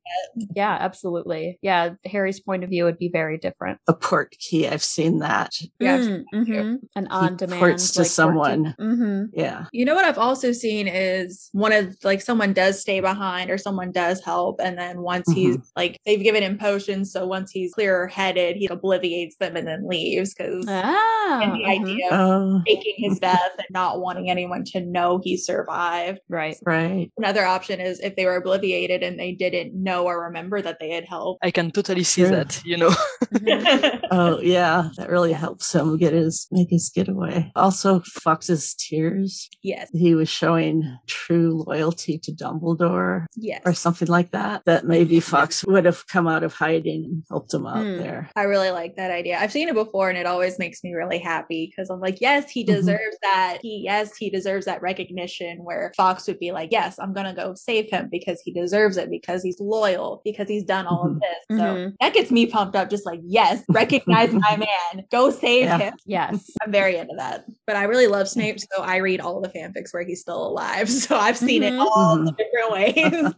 [0.54, 1.58] Yeah, absolutely.
[1.62, 3.80] Yeah, Harry's point of view would be very different.
[3.88, 4.70] A portkey.
[4.70, 5.50] I've seen that.
[5.80, 6.76] Yeah, Mm, mhm.
[6.94, 8.74] An on demand ports to someone.
[8.78, 9.66] hmm Yeah.
[9.72, 13.58] You know what I've also seen is one of like someone does stay behind or
[13.58, 17.72] someone does help, and then once he's like they've given him potions, so once he's
[17.74, 21.80] clearer headed, he obliviates them and then leaves because Ah, and the mhm.
[21.80, 26.20] idea of Oh, faking his death and not wanting anyone to know he survived.
[26.28, 26.56] right.
[26.66, 27.10] right.
[27.18, 30.90] Another option is if they were obliviated and they didn't know or remember that they
[30.90, 31.44] had helped.
[31.44, 32.30] I can totally see Sure.
[32.30, 32.90] that, you know.
[34.10, 34.88] Oh, yeah.
[34.96, 37.50] That really helps him get his, make his getaway.
[37.54, 39.48] Also, Fawkes's tears.
[39.62, 43.26] yes, He was showing true loyalty to Dumbledore.
[43.36, 43.62] yes.
[43.64, 47.52] or something like that, that maybe Fawkes would have come out of hiding and helped
[47.54, 47.98] him out Hmm.
[47.98, 48.30] there.
[48.36, 49.38] I really like that idea.
[49.38, 52.50] I've seen it before and it always makes me really happy because I'm like, yes,
[52.50, 52.66] he Mhm.
[52.66, 53.58] deserves that.
[53.62, 57.32] He, yes, he deserves that recognition where Fawkes would be like, yes, I'm going to
[57.32, 61.10] go save him because he deserves it, because he's loyal, because he's done all Mhm.
[61.16, 61.58] of this.
[61.58, 61.94] So Mhm.
[62.00, 64.56] that gets me pumped up, just like, yes, recognize my
[64.94, 65.78] man, go save Yeah.
[65.78, 65.94] him.
[66.06, 66.50] Yes.
[66.62, 67.44] I'm very into that.
[67.66, 70.88] But I really love Snape, so I read all the fanfics where he's still alive.
[71.08, 71.72] So I've seen Mhm.
[71.72, 72.36] it all Mhm.
[72.36, 73.34] different ways.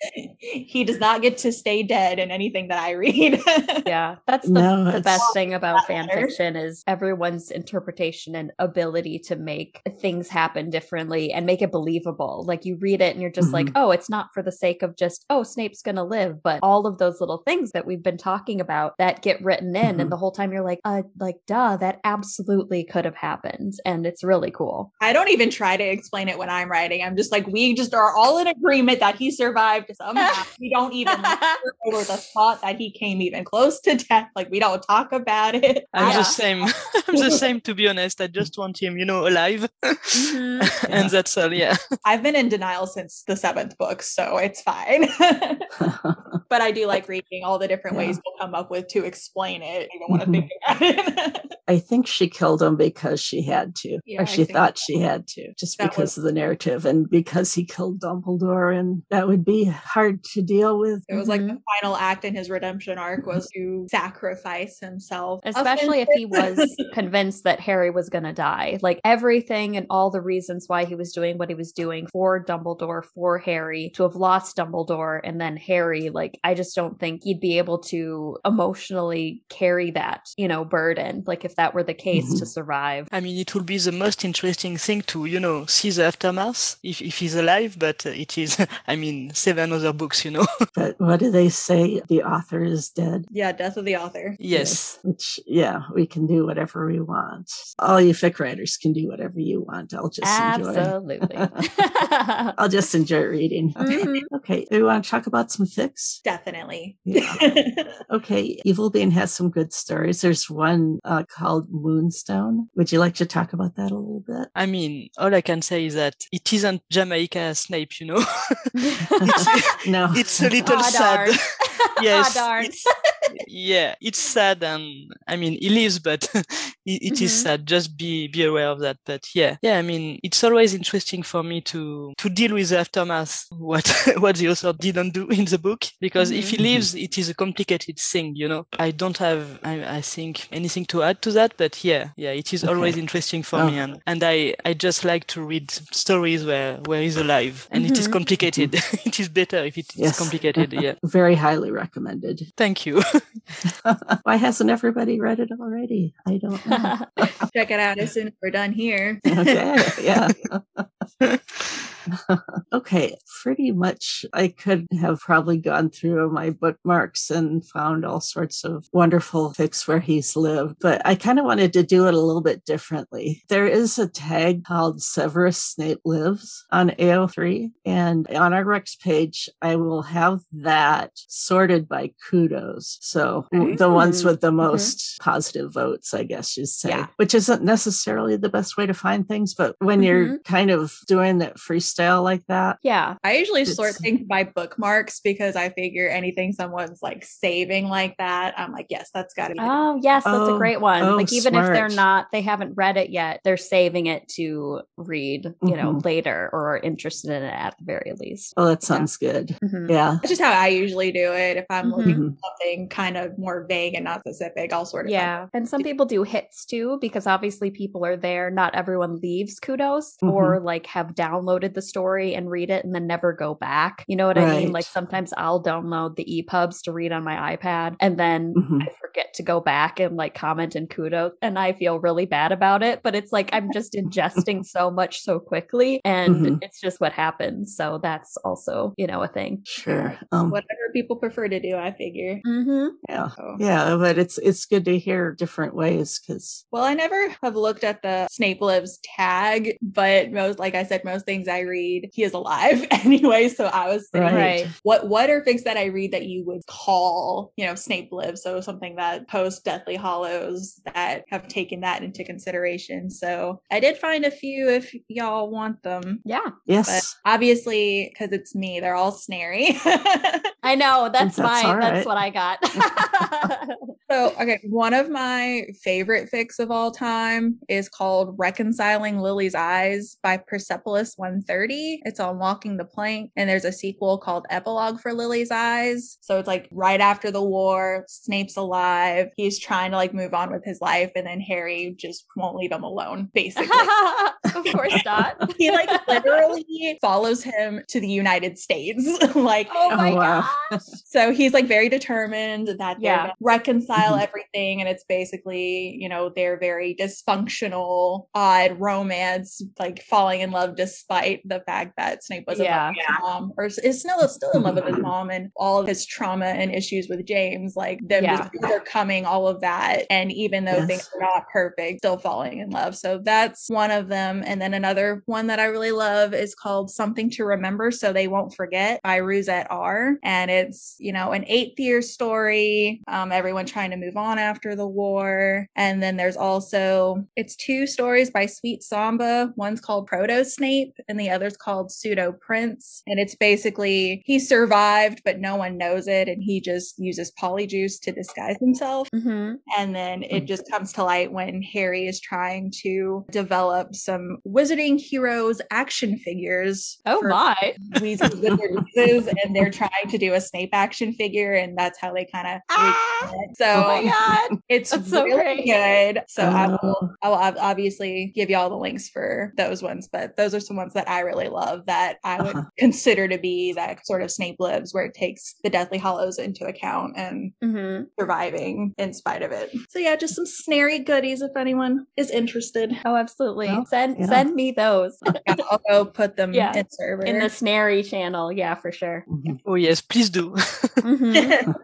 [0.40, 3.40] he does not get to stay dead in anything that I read.
[3.86, 6.36] Yeah, that's the, No, the best thing about fan matters.
[6.36, 12.44] fiction is everyone's interpretation and ability to make things happen differently and make it believable.
[12.46, 13.72] Like you read it and you're just like, Mhm.
[13.76, 16.98] oh, it's not for the sake of just, oh, Snape's gonna live, but all of
[16.98, 20.00] those little things that we've been talking about that get written in, Mhm.
[20.02, 24.06] and the whole time you're like, uh, like, duh, that absolutely could have happened, and
[24.06, 24.92] it's really cool.
[25.00, 27.02] I don't even try to explain it when I'm writing.
[27.02, 30.44] I'm just like, we just are all in agreement that he survived somehow.
[30.60, 31.14] We don't even
[31.86, 34.28] over the thought that he came even close to death.
[34.34, 35.86] Like we don't talk about it.
[35.94, 36.16] I'm Yeah.
[36.18, 36.62] the same.
[37.08, 38.20] I'm the same to be honest.
[38.20, 39.68] I just want him, you know, alive.
[39.82, 40.86] Mhm.
[40.88, 41.76] and that's all, yeah.
[42.04, 45.08] I've been in denial since the seventh book, so it's fine.
[46.48, 48.06] but I do like reading all the different Yeah.
[48.06, 49.88] ways we'll come up with to explain it.
[49.94, 51.54] I don't want to think about it.
[51.68, 54.98] I think she killed him because she had to, Yeah, or she think thought she
[54.98, 59.02] had to, just that because was- of the narrative and because he killed Dumbledore, and
[59.10, 61.02] that would be hard to deal with.
[61.08, 61.48] it was like Mhm.
[61.48, 65.40] the final act in his redemption arc was to sacrifice himself.
[65.44, 66.58] Especially if he was
[66.92, 68.78] convinced that Harry was going to die.
[68.82, 72.44] Like everything and all the reasons why he was doing what he was doing for
[72.44, 77.22] Dumbledore, for Harry, to have lost Dumbledore and then Harry, like, I just don't think
[77.24, 81.24] he'd be able to emotionally carry that, you know, burden.
[81.26, 83.08] Like if that were the case to survive.
[83.12, 86.76] I mean, it would be the most interesting thing to, you know, see the aftermath
[86.82, 90.46] if, if he's alive, but uh, it is, I mean, seven other books, you know.
[90.74, 92.00] But what do they say?
[92.08, 93.26] The author is dead.
[93.30, 94.36] Yeah, death of the author.
[94.38, 94.98] yes.
[95.02, 97.50] Which, yeah, we can do whatever we want.
[97.78, 99.94] All you fic writers can do whatever you want.
[99.94, 100.74] I'll just enjoy.
[100.76, 101.28] Absolutely.
[102.58, 103.72] I'll just enjoy reading.
[103.74, 104.20] Mhm.
[104.36, 106.22] Okay, do we want to talk about some fics?
[106.22, 106.96] Definitely.
[107.04, 107.34] Yeah.
[108.10, 110.20] Okay, Evil Bean has some good stories.
[110.20, 112.68] There's one uh, called Moonstone.
[112.76, 114.48] Would you like to talk about that a little bit?
[114.54, 118.24] I mean, all I can say is that it isn't Jamaica Snape, you know.
[119.86, 121.26] no, it's a little Aw, sad.
[121.28, 121.38] darn.
[122.02, 122.36] yes.
[122.36, 122.64] Aw, darn.
[122.64, 122.84] it's-
[123.46, 124.82] yeah, it's sad, and
[125.26, 126.46] I mean, he lives, but it,
[126.86, 127.42] it is Mhm.
[127.42, 127.66] sad.
[127.66, 128.96] Just be be aware of that.
[129.04, 129.76] But yeah, yeah.
[129.78, 133.86] I mean, it's always interesting for me to to deal with the aftermath, what
[134.18, 136.62] what the author didn't do in the book, because if he Mhm.
[136.62, 138.34] lives, it is a complicated thing.
[138.34, 141.52] You know, I don't have, I, I think, anything to add to that.
[141.58, 142.72] But yeah, yeah, it is Okay.
[142.72, 143.66] always interesting for Oh.
[143.70, 147.84] me, and and I I just like to read stories where where he's alive, and
[147.84, 148.12] it is Mhm.
[148.12, 148.74] complicated.
[149.08, 150.18] it is better if it is Yes.
[150.18, 150.72] complicated.
[150.72, 150.94] Yeah.
[151.04, 152.52] very highly recommended.
[152.56, 153.02] Thank you.
[154.22, 156.14] Why hasn't everybody read it already?
[156.26, 156.98] I don't know.
[157.56, 159.20] Check it out as soon as we're done here.
[159.26, 160.28] okay, yeah.
[162.72, 168.64] okay, pretty much I could have probably gone through my bookmarks and found all sorts
[168.64, 172.20] of wonderful fics where he's lived, but I kind of wanted to do it a
[172.20, 173.42] little bit differently.
[173.48, 179.48] There is a tag called Severus Snape Lives on AO3, and on our Rex page,
[179.62, 182.98] I will have that sorted by kudos.
[183.00, 184.28] So the ones mm-hmm.
[184.28, 184.56] with the mm-hmm.
[184.56, 187.06] most positive votes, I guess you'd say, Yeah.
[187.16, 190.42] which isn't necessarily the best way to find things, but when you're mm-hmm.
[190.44, 191.58] kind of doing that
[191.98, 193.16] freestyle like that, yeah.
[193.24, 198.54] I usually sort things by bookmarks because I figure anything someone's like saving like that,
[198.58, 199.60] I'm like, yes, that's got to be.
[199.60, 201.02] the Oh, yes, that's a Oh, great one.
[201.02, 204.80] oh, like even if they're not, they haven't read it yet, they're saving it to
[204.96, 206.04] read, you know, Mhm.
[206.04, 208.54] later or are interested in it at the very least.
[208.56, 209.56] oh, that sounds good.
[209.62, 209.90] Mhm.
[209.90, 210.18] Yeah.
[210.22, 211.56] That's just how I usually do it.
[211.56, 212.34] If I'm looking Mhm.
[212.34, 215.46] for something kind of more vague and not specific, I'll sort of Yeah.
[215.54, 218.50] And some people do hits too, because obviously people are there.
[218.50, 223.06] Not everyone leaves kudos or like have downloaded the story and read it and then
[223.06, 224.04] never go back.
[224.06, 224.72] You know what I mean?
[224.72, 228.82] Like sometimes I'll download the EPUBs to read on my iPad and then Mhm.
[228.82, 232.52] I forget to go back and like comment and kudos and I feel really bad
[232.52, 233.00] about it.
[233.02, 236.58] But it's like I'm just ingesting so much so quickly and Mhm.
[236.62, 237.74] it's just what happens.
[237.76, 239.62] So that's also, you know, a thing.
[239.64, 240.16] Sure.
[240.32, 242.40] Um, whatever people prefer to do, I figure.
[242.46, 242.86] Mm-hmm.
[243.08, 243.28] yeah.
[243.36, 247.56] So- Yeah, but it's it's good to hear different ways because Well, I never have
[247.56, 251.77] looked at the Snape Lives tag, but most, like I said, most things I read,
[252.12, 253.48] he is alive anyway.
[253.48, 254.64] So I was thinking, Right.
[254.64, 254.68] Right.
[254.82, 258.42] what what are things that I read that you would call, you know, Snape Lives?
[258.42, 263.10] So something that post Deathly Hallows that have taken that into consideration.
[263.10, 266.20] So I did find a few if y'all want them.
[266.24, 266.40] Yeah.
[266.44, 269.76] But yes, obviously, because it's me, they're all snarry.
[270.62, 271.08] I know.
[271.12, 271.66] That's, That's mine.
[271.66, 272.58] all That's what I got.
[274.10, 280.16] So, okay, one of my favorite fics of all time is called Reconciling Lily's Eyes
[280.22, 282.00] by Persepolis 130.
[282.06, 286.16] It's on Walking the Plank, and there's a sequel called Epilogue for Lily's Eyes.
[286.22, 289.28] So, it's like right after the war, Snape's alive.
[289.36, 292.72] He's trying to like move on with his life, and then Harry just won't leave
[292.72, 293.68] him alone, basically.
[294.54, 295.52] of course not.
[295.58, 299.04] he like literally follows him to the United States.
[299.34, 300.48] like, Oh my Oh, wow.
[300.70, 300.80] gosh.
[301.04, 303.16] so he's like very determined that they're Yeah.
[303.18, 304.22] gonna reconcile reconcile Mhm.
[304.28, 310.76] everything and it's basically you know their very dysfunctional odd romance like falling in love
[310.76, 314.28] despite the fact that snape was in love with his mom or is- is still
[314.28, 317.74] still in love with his mom and all of his trauma and issues with james
[317.76, 318.36] like them Yeah.
[318.36, 320.86] just overcoming all of that and even though Yes.
[320.86, 324.74] things are not perfect still falling in love so that's one of them and then
[324.74, 329.00] another one that i really love is called something to remember so they won't forget
[329.02, 330.16] by Rosette R.
[330.22, 334.74] And it's, you know, an eighth year story, um, everyone trying to move on after
[334.74, 335.66] the war.
[335.76, 339.52] And then there's also, it's two stories by Sweet Samba.
[339.56, 343.02] One's called Proto Snape and the other's called Pseudo Prince.
[343.06, 346.28] And it's basically he survived, but no one knows it.
[346.28, 349.08] And he just uses polyjuice to disguise himself.
[349.12, 354.38] hmm And then it just comes to light when Harry is trying to develop some
[354.46, 356.98] Wizarding Heroes action figures.
[357.06, 357.74] Oh my.
[357.94, 358.40] Weasley
[358.96, 362.46] Wizard and they're trying to do a Snape action figure, and that's how they kind
[362.46, 362.60] of.
[362.70, 363.30] Ah!
[363.54, 364.58] So Oh my god.
[364.68, 365.66] it's That's so really great.
[366.14, 366.22] good.
[366.28, 367.10] So I will, Oh.
[367.22, 370.76] I will obviously give you all the links for those ones, but those are some
[370.76, 372.68] ones that I really love that I would Uh-huh.
[372.78, 376.64] consider to be that sort of Snape lives, where it takes the Deathly Hallows into
[376.66, 379.70] account and hmm surviving in spite of it.
[379.90, 382.92] So yeah, just some snarry goodies if anyone is interested.
[383.04, 383.66] Oh, absolutely.
[383.68, 384.26] Well, send yeah.
[384.26, 387.22] send me those Yeah, I'll go put them Yeah, in server.
[387.24, 388.52] in the Snarry channel.
[388.52, 389.24] Yeah, for sure.
[389.28, 389.60] Mhm.
[389.66, 390.54] Oh yes, please do.
[390.98, 391.74] Mhm.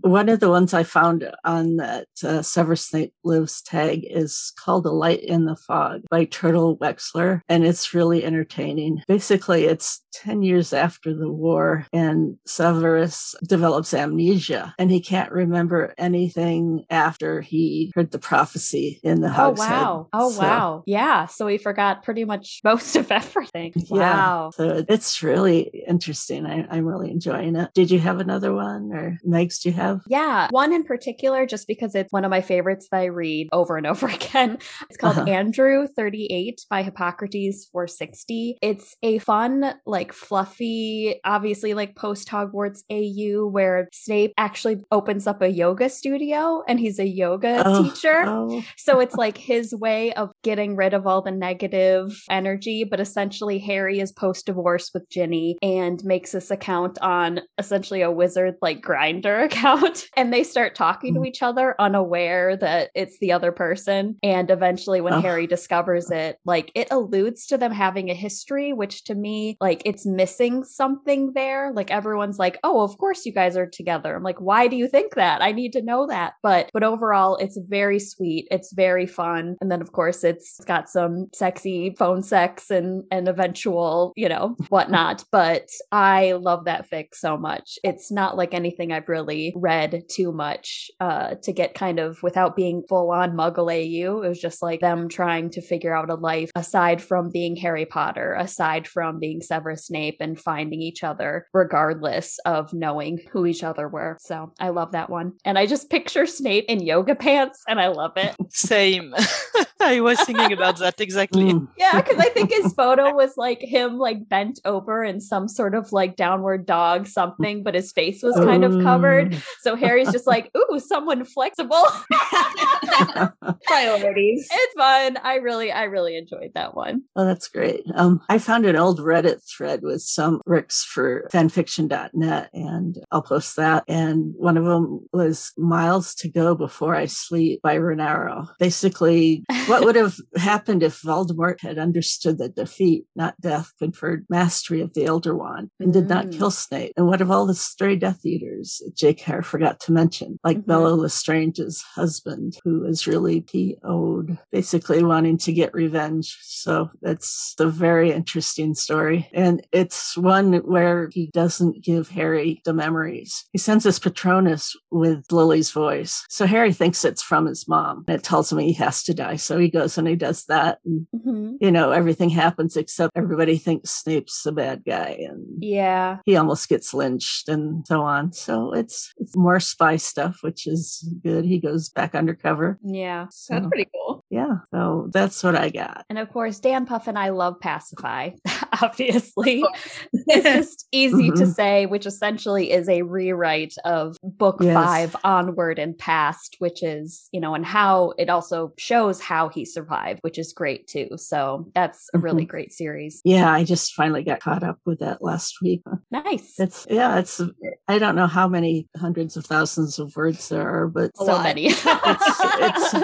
[0.00, 4.86] One of the ones I found on that uh, Severus Snape Lives tag is called
[4.86, 9.02] A Light in the Fog by Turtle Wexler, and it's really entertaining.
[9.08, 15.94] Basically, it's 10 years after the war, and Severus develops amnesia, and he can't remember
[15.98, 19.58] anything after he heard the prophecy in the house.
[19.60, 20.08] Oh wow!
[20.12, 20.82] Oh So- wow!
[20.86, 23.72] Yeah, so we forgot pretty much most of everything.
[23.76, 23.96] Yeah.
[23.98, 24.50] Wow.
[24.54, 26.46] So it's really interesting.
[26.46, 27.70] I, I'm really enjoying it.
[27.74, 29.60] Did you have another one, or Megs?
[29.62, 30.00] Do you have?
[30.08, 33.76] Yeah, one in particular, just because it's one of my favorites that I read over
[33.76, 34.58] and over again.
[34.88, 35.30] It's called Uh-huh.
[35.30, 38.58] Andrew 38 by Hippocrates 460.
[38.62, 45.42] It's a fun, like fluffy, obviously like post Hogwarts AU where Snape actually opens up
[45.42, 48.24] a yoga studio and he's a yoga Oh, teacher.
[48.26, 53.00] Oh, So it's like his way of getting rid of all the negative energy, but
[53.00, 58.54] essentially Harry is post divorce with Ginny and makes this account on essentially a wizard
[58.62, 60.06] like Grindr account.
[60.16, 61.26] And they start talking to Mm.
[61.26, 64.16] each other unaware that it's the other person.
[64.22, 65.20] And eventually when Oh.
[65.20, 69.82] Harry discovers it, like it alludes to them having a history, which to me, like
[69.84, 71.72] it's missing something there.
[71.72, 74.14] Like everyone's like, oh, of course you guys are together.
[74.14, 75.42] I'm like, why do you think that?
[75.42, 76.34] I need to know that.
[76.42, 78.46] But but overall, it's very sweet.
[78.50, 79.56] It's very fun.
[79.60, 84.28] And then of course it's, it's got some sexy phone sex and and eventual, you
[84.28, 85.24] know, whatnot.
[85.32, 87.78] But I love that fic so much.
[87.84, 92.56] It's not like anything I've really read too much uh to get kind of without
[92.56, 94.22] being full on muggle AU.
[94.22, 97.86] It was just like them trying to figure out a life aside from being Harry
[97.86, 103.62] Potter, aside from being Severus Snape and finding each other regardless of knowing who each
[103.62, 104.16] other were.
[104.20, 105.32] So I love that one.
[105.44, 108.34] And I just picture Snape in yoga pants and I love it.
[108.50, 109.14] Same.
[109.80, 111.52] I was thinking about that exactly.
[111.52, 111.68] Mm.
[111.78, 115.74] Yeah, because I think his photo was like him like bent over in some sort
[115.74, 119.34] of like downward dog something, but his face was kind of covered.
[119.34, 119.42] Oh.
[119.60, 121.82] So Harry's just like, ooh, someone flexible.
[123.66, 124.48] Priorities.
[124.50, 125.16] it's fun.
[125.22, 127.02] I really, I really enjoyed that one.
[127.16, 127.82] Oh, that's great.
[127.94, 133.56] Um, I found an old Reddit thread with some Ricks for fanfiction.net, and I'll post
[133.56, 133.84] that.
[133.88, 138.48] And one of them was Miles to Go Before I Sleep by Renaro.
[138.58, 144.80] Basically, what would have happened if Voldemort had understood that defeat, not death, conferred mastery
[144.80, 146.36] of the Elder Wand and did not Mm.
[146.36, 146.92] kill Snape?
[146.96, 149.40] And what of all the stray Death Eaters J.K.
[149.42, 150.58] forgot to mention, like.
[150.68, 156.36] Bella Lestrange's husband, who is really PO'd, basically wanting to get revenge.
[156.42, 159.28] So that's a very interesting story.
[159.32, 163.46] And it's one where he doesn't give Harry the memories.
[163.52, 166.24] He sends his Patronus with Lily's voice.
[166.28, 168.04] So Harry thinks it's from his mom.
[168.06, 169.36] And it tells him he has to die.
[169.36, 170.78] So he goes and he does that.
[170.84, 171.56] And, Mhm.
[171.60, 175.18] you know, everything happens except everybody thinks Snape's a bad guy.
[175.28, 176.18] And Yeah.
[176.26, 178.32] he almost gets lynched and so on.
[178.32, 181.44] So it's, it's more spy stuff, which is good.
[181.44, 182.78] He goes back undercover.
[182.82, 183.26] Yeah.
[183.30, 184.24] So, That's pretty cool.
[184.30, 184.56] yeah.
[184.72, 186.04] So that's what I got.
[186.10, 188.30] And of course, Dan Puff and I love Pacify,
[188.82, 189.64] obviously.
[190.12, 191.54] it's just easy to Mhm.
[191.54, 194.74] say, which essentially is a rewrite of book Yes.
[194.74, 199.64] five onward and past, which is, you know, and how it also shows how he
[199.64, 201.08] survived, which is great too.
[201.16, 203.20] So that's a really great series.
[203.24, 205.82] Yeah, I just finally got caught up with that last week.
[206.10, 206.54] Nice.
[206.58, 207.40] It's yeah, it's
[207.88, 211.66] I don't know how many hundreds of thousands of words there are, but so many.
[211.66, 212.94] it's it's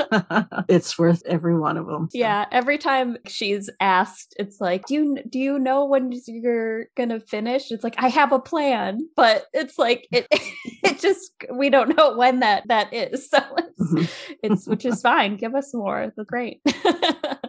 [0.69, 2.09] it's worth every one of them.
[2.11, 6.87] So, Yeah, every time she's asked, it's like, "Do you do you know when you're
[6.97, 10.27] gonna finish?" It's like, "I have a plan," but it's like it
[10.85, 13.29] it just we don't know when that that is.
[13.31, 14.09] So it's, Mhm.
[14.43, 15.37] it's which is fine.
[15.37, 16.13] Give us more.
[16.17, 16.61] That's great.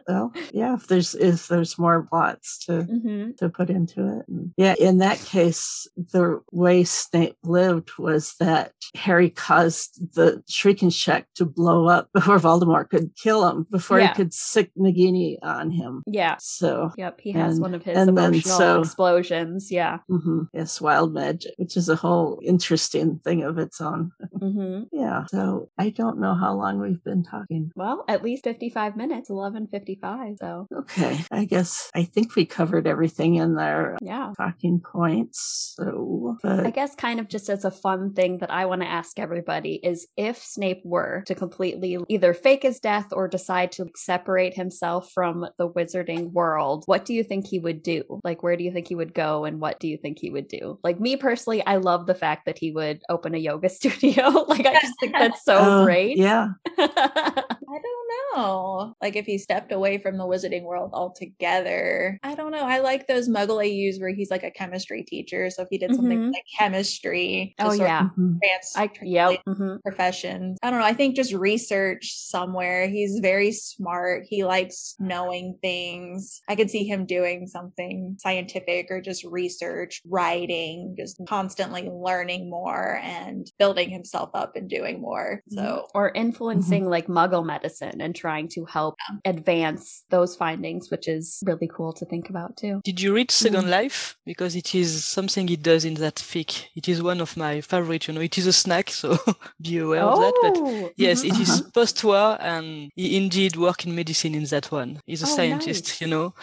[0.07, 4.27] Well, yeah, if there's if there's more plots to hmm to put into it.
[4.27, 10.91] And yeah, in that case, the way Snape lived was that Harry caused the shrieking
[10.91, 14.09] shack to blow up before Voldemort could kill him, before Yeah.
[14.09, 16.03] he could sick Nagini on him.
[16.05, 16.35] Yeah.
[16.39, 17.19] So, Yep.
[17.21, 19.71] He has And- one of his and then emotional so- explosions.
[19.71, 19.99] Yeah.
[20.07, 24.11] hmm yes, wild magic, which is a whole interesting thing of its own.
[24.39, 25.25] hmm Yeah.
[25.27, 27.71] So I don't know how long we've been talking.
[27.75, 29.29] Well, at least fifty-five minutes.
[29.29, 30.37] Eleven fifty-five.
[30.39, 31.19] So Okay.
[31.31, 33.97] I guess I think we covered everything in there.
[34.01, 34.33] yeah.
[34.37, 35.73] Talking points.
[35.77, 39.19] So, I guess kind of just as a fun thing that I want to ask
[39.19, 44.55] everybody is if Snape were to completely either fake his death or decide to separate
[44.55, 48.03] himself from the wizarding world, what do you think he would do?
[48.23, 50.47] Like where do you think he would go and what do you think he would
[50.49, 50.77] do?
[50.83, 54.23] Like me personally, I love the fact that he would open a yoga studio.
[54.49, 56.17] like I just think that's so Oh, great.
[56.17, 56.49] Yeah.
[56.77, 58.95] I don't know.
[59.01, 62.19] Like if he stepped away from the wizarding world altogether.
[62.23, 62.65] I don't know.
[62.65, 65.49] I like those Muggle AUs where he's like a chemistry teacher.
[65.49, 66.33] So if he did something Mhm.
[66.33, 68.09] like chemistry, to oh sort of yeah.
[68.17, 68.39] Mhm.
[68.75, 69.39] I yep.
[69.47, 69.81] mhm.
[69.83, 70.57] professions.
[70.63, 70.85] I don't know.
[70.85, 72.87] I think just research somewhere.
[72.87, 74.25] He's very smart.
[74.27, 76.41] He likes knowing things.
[76.47, 77.74] I could see him doing something
[78.17, 85.01] scientific or just research, writing, just constantly learning more and building himself up and doing
[85.01, 85.41] more.
[85.49, 85.97] So mm-hmm.
[85.97, 86.91] or influencing mm-hmm.
[86.91, 88.95] like muggle medicine and trying to help
[89.25, 93.61] advance those findings which is really cool to think about too Did you read Second
[93.61, 93.69] mm-hmm.
[93.69, 94.17] Life?
[94.25, 96.67] Because it is something he does in that fic.
[96.75, 98.07] It is one of my favorite.
[98.07, 99.17] You know, it is a Snarry, so
[99.61, 100.33] be aware of that.
[100.41, 105.01] But Oh, yes, it is post-war, and he indeed work in medicine in that one.
[105.05, 106.01] He's a Oh, scientist, nice.
[106.01, 106.33] you know.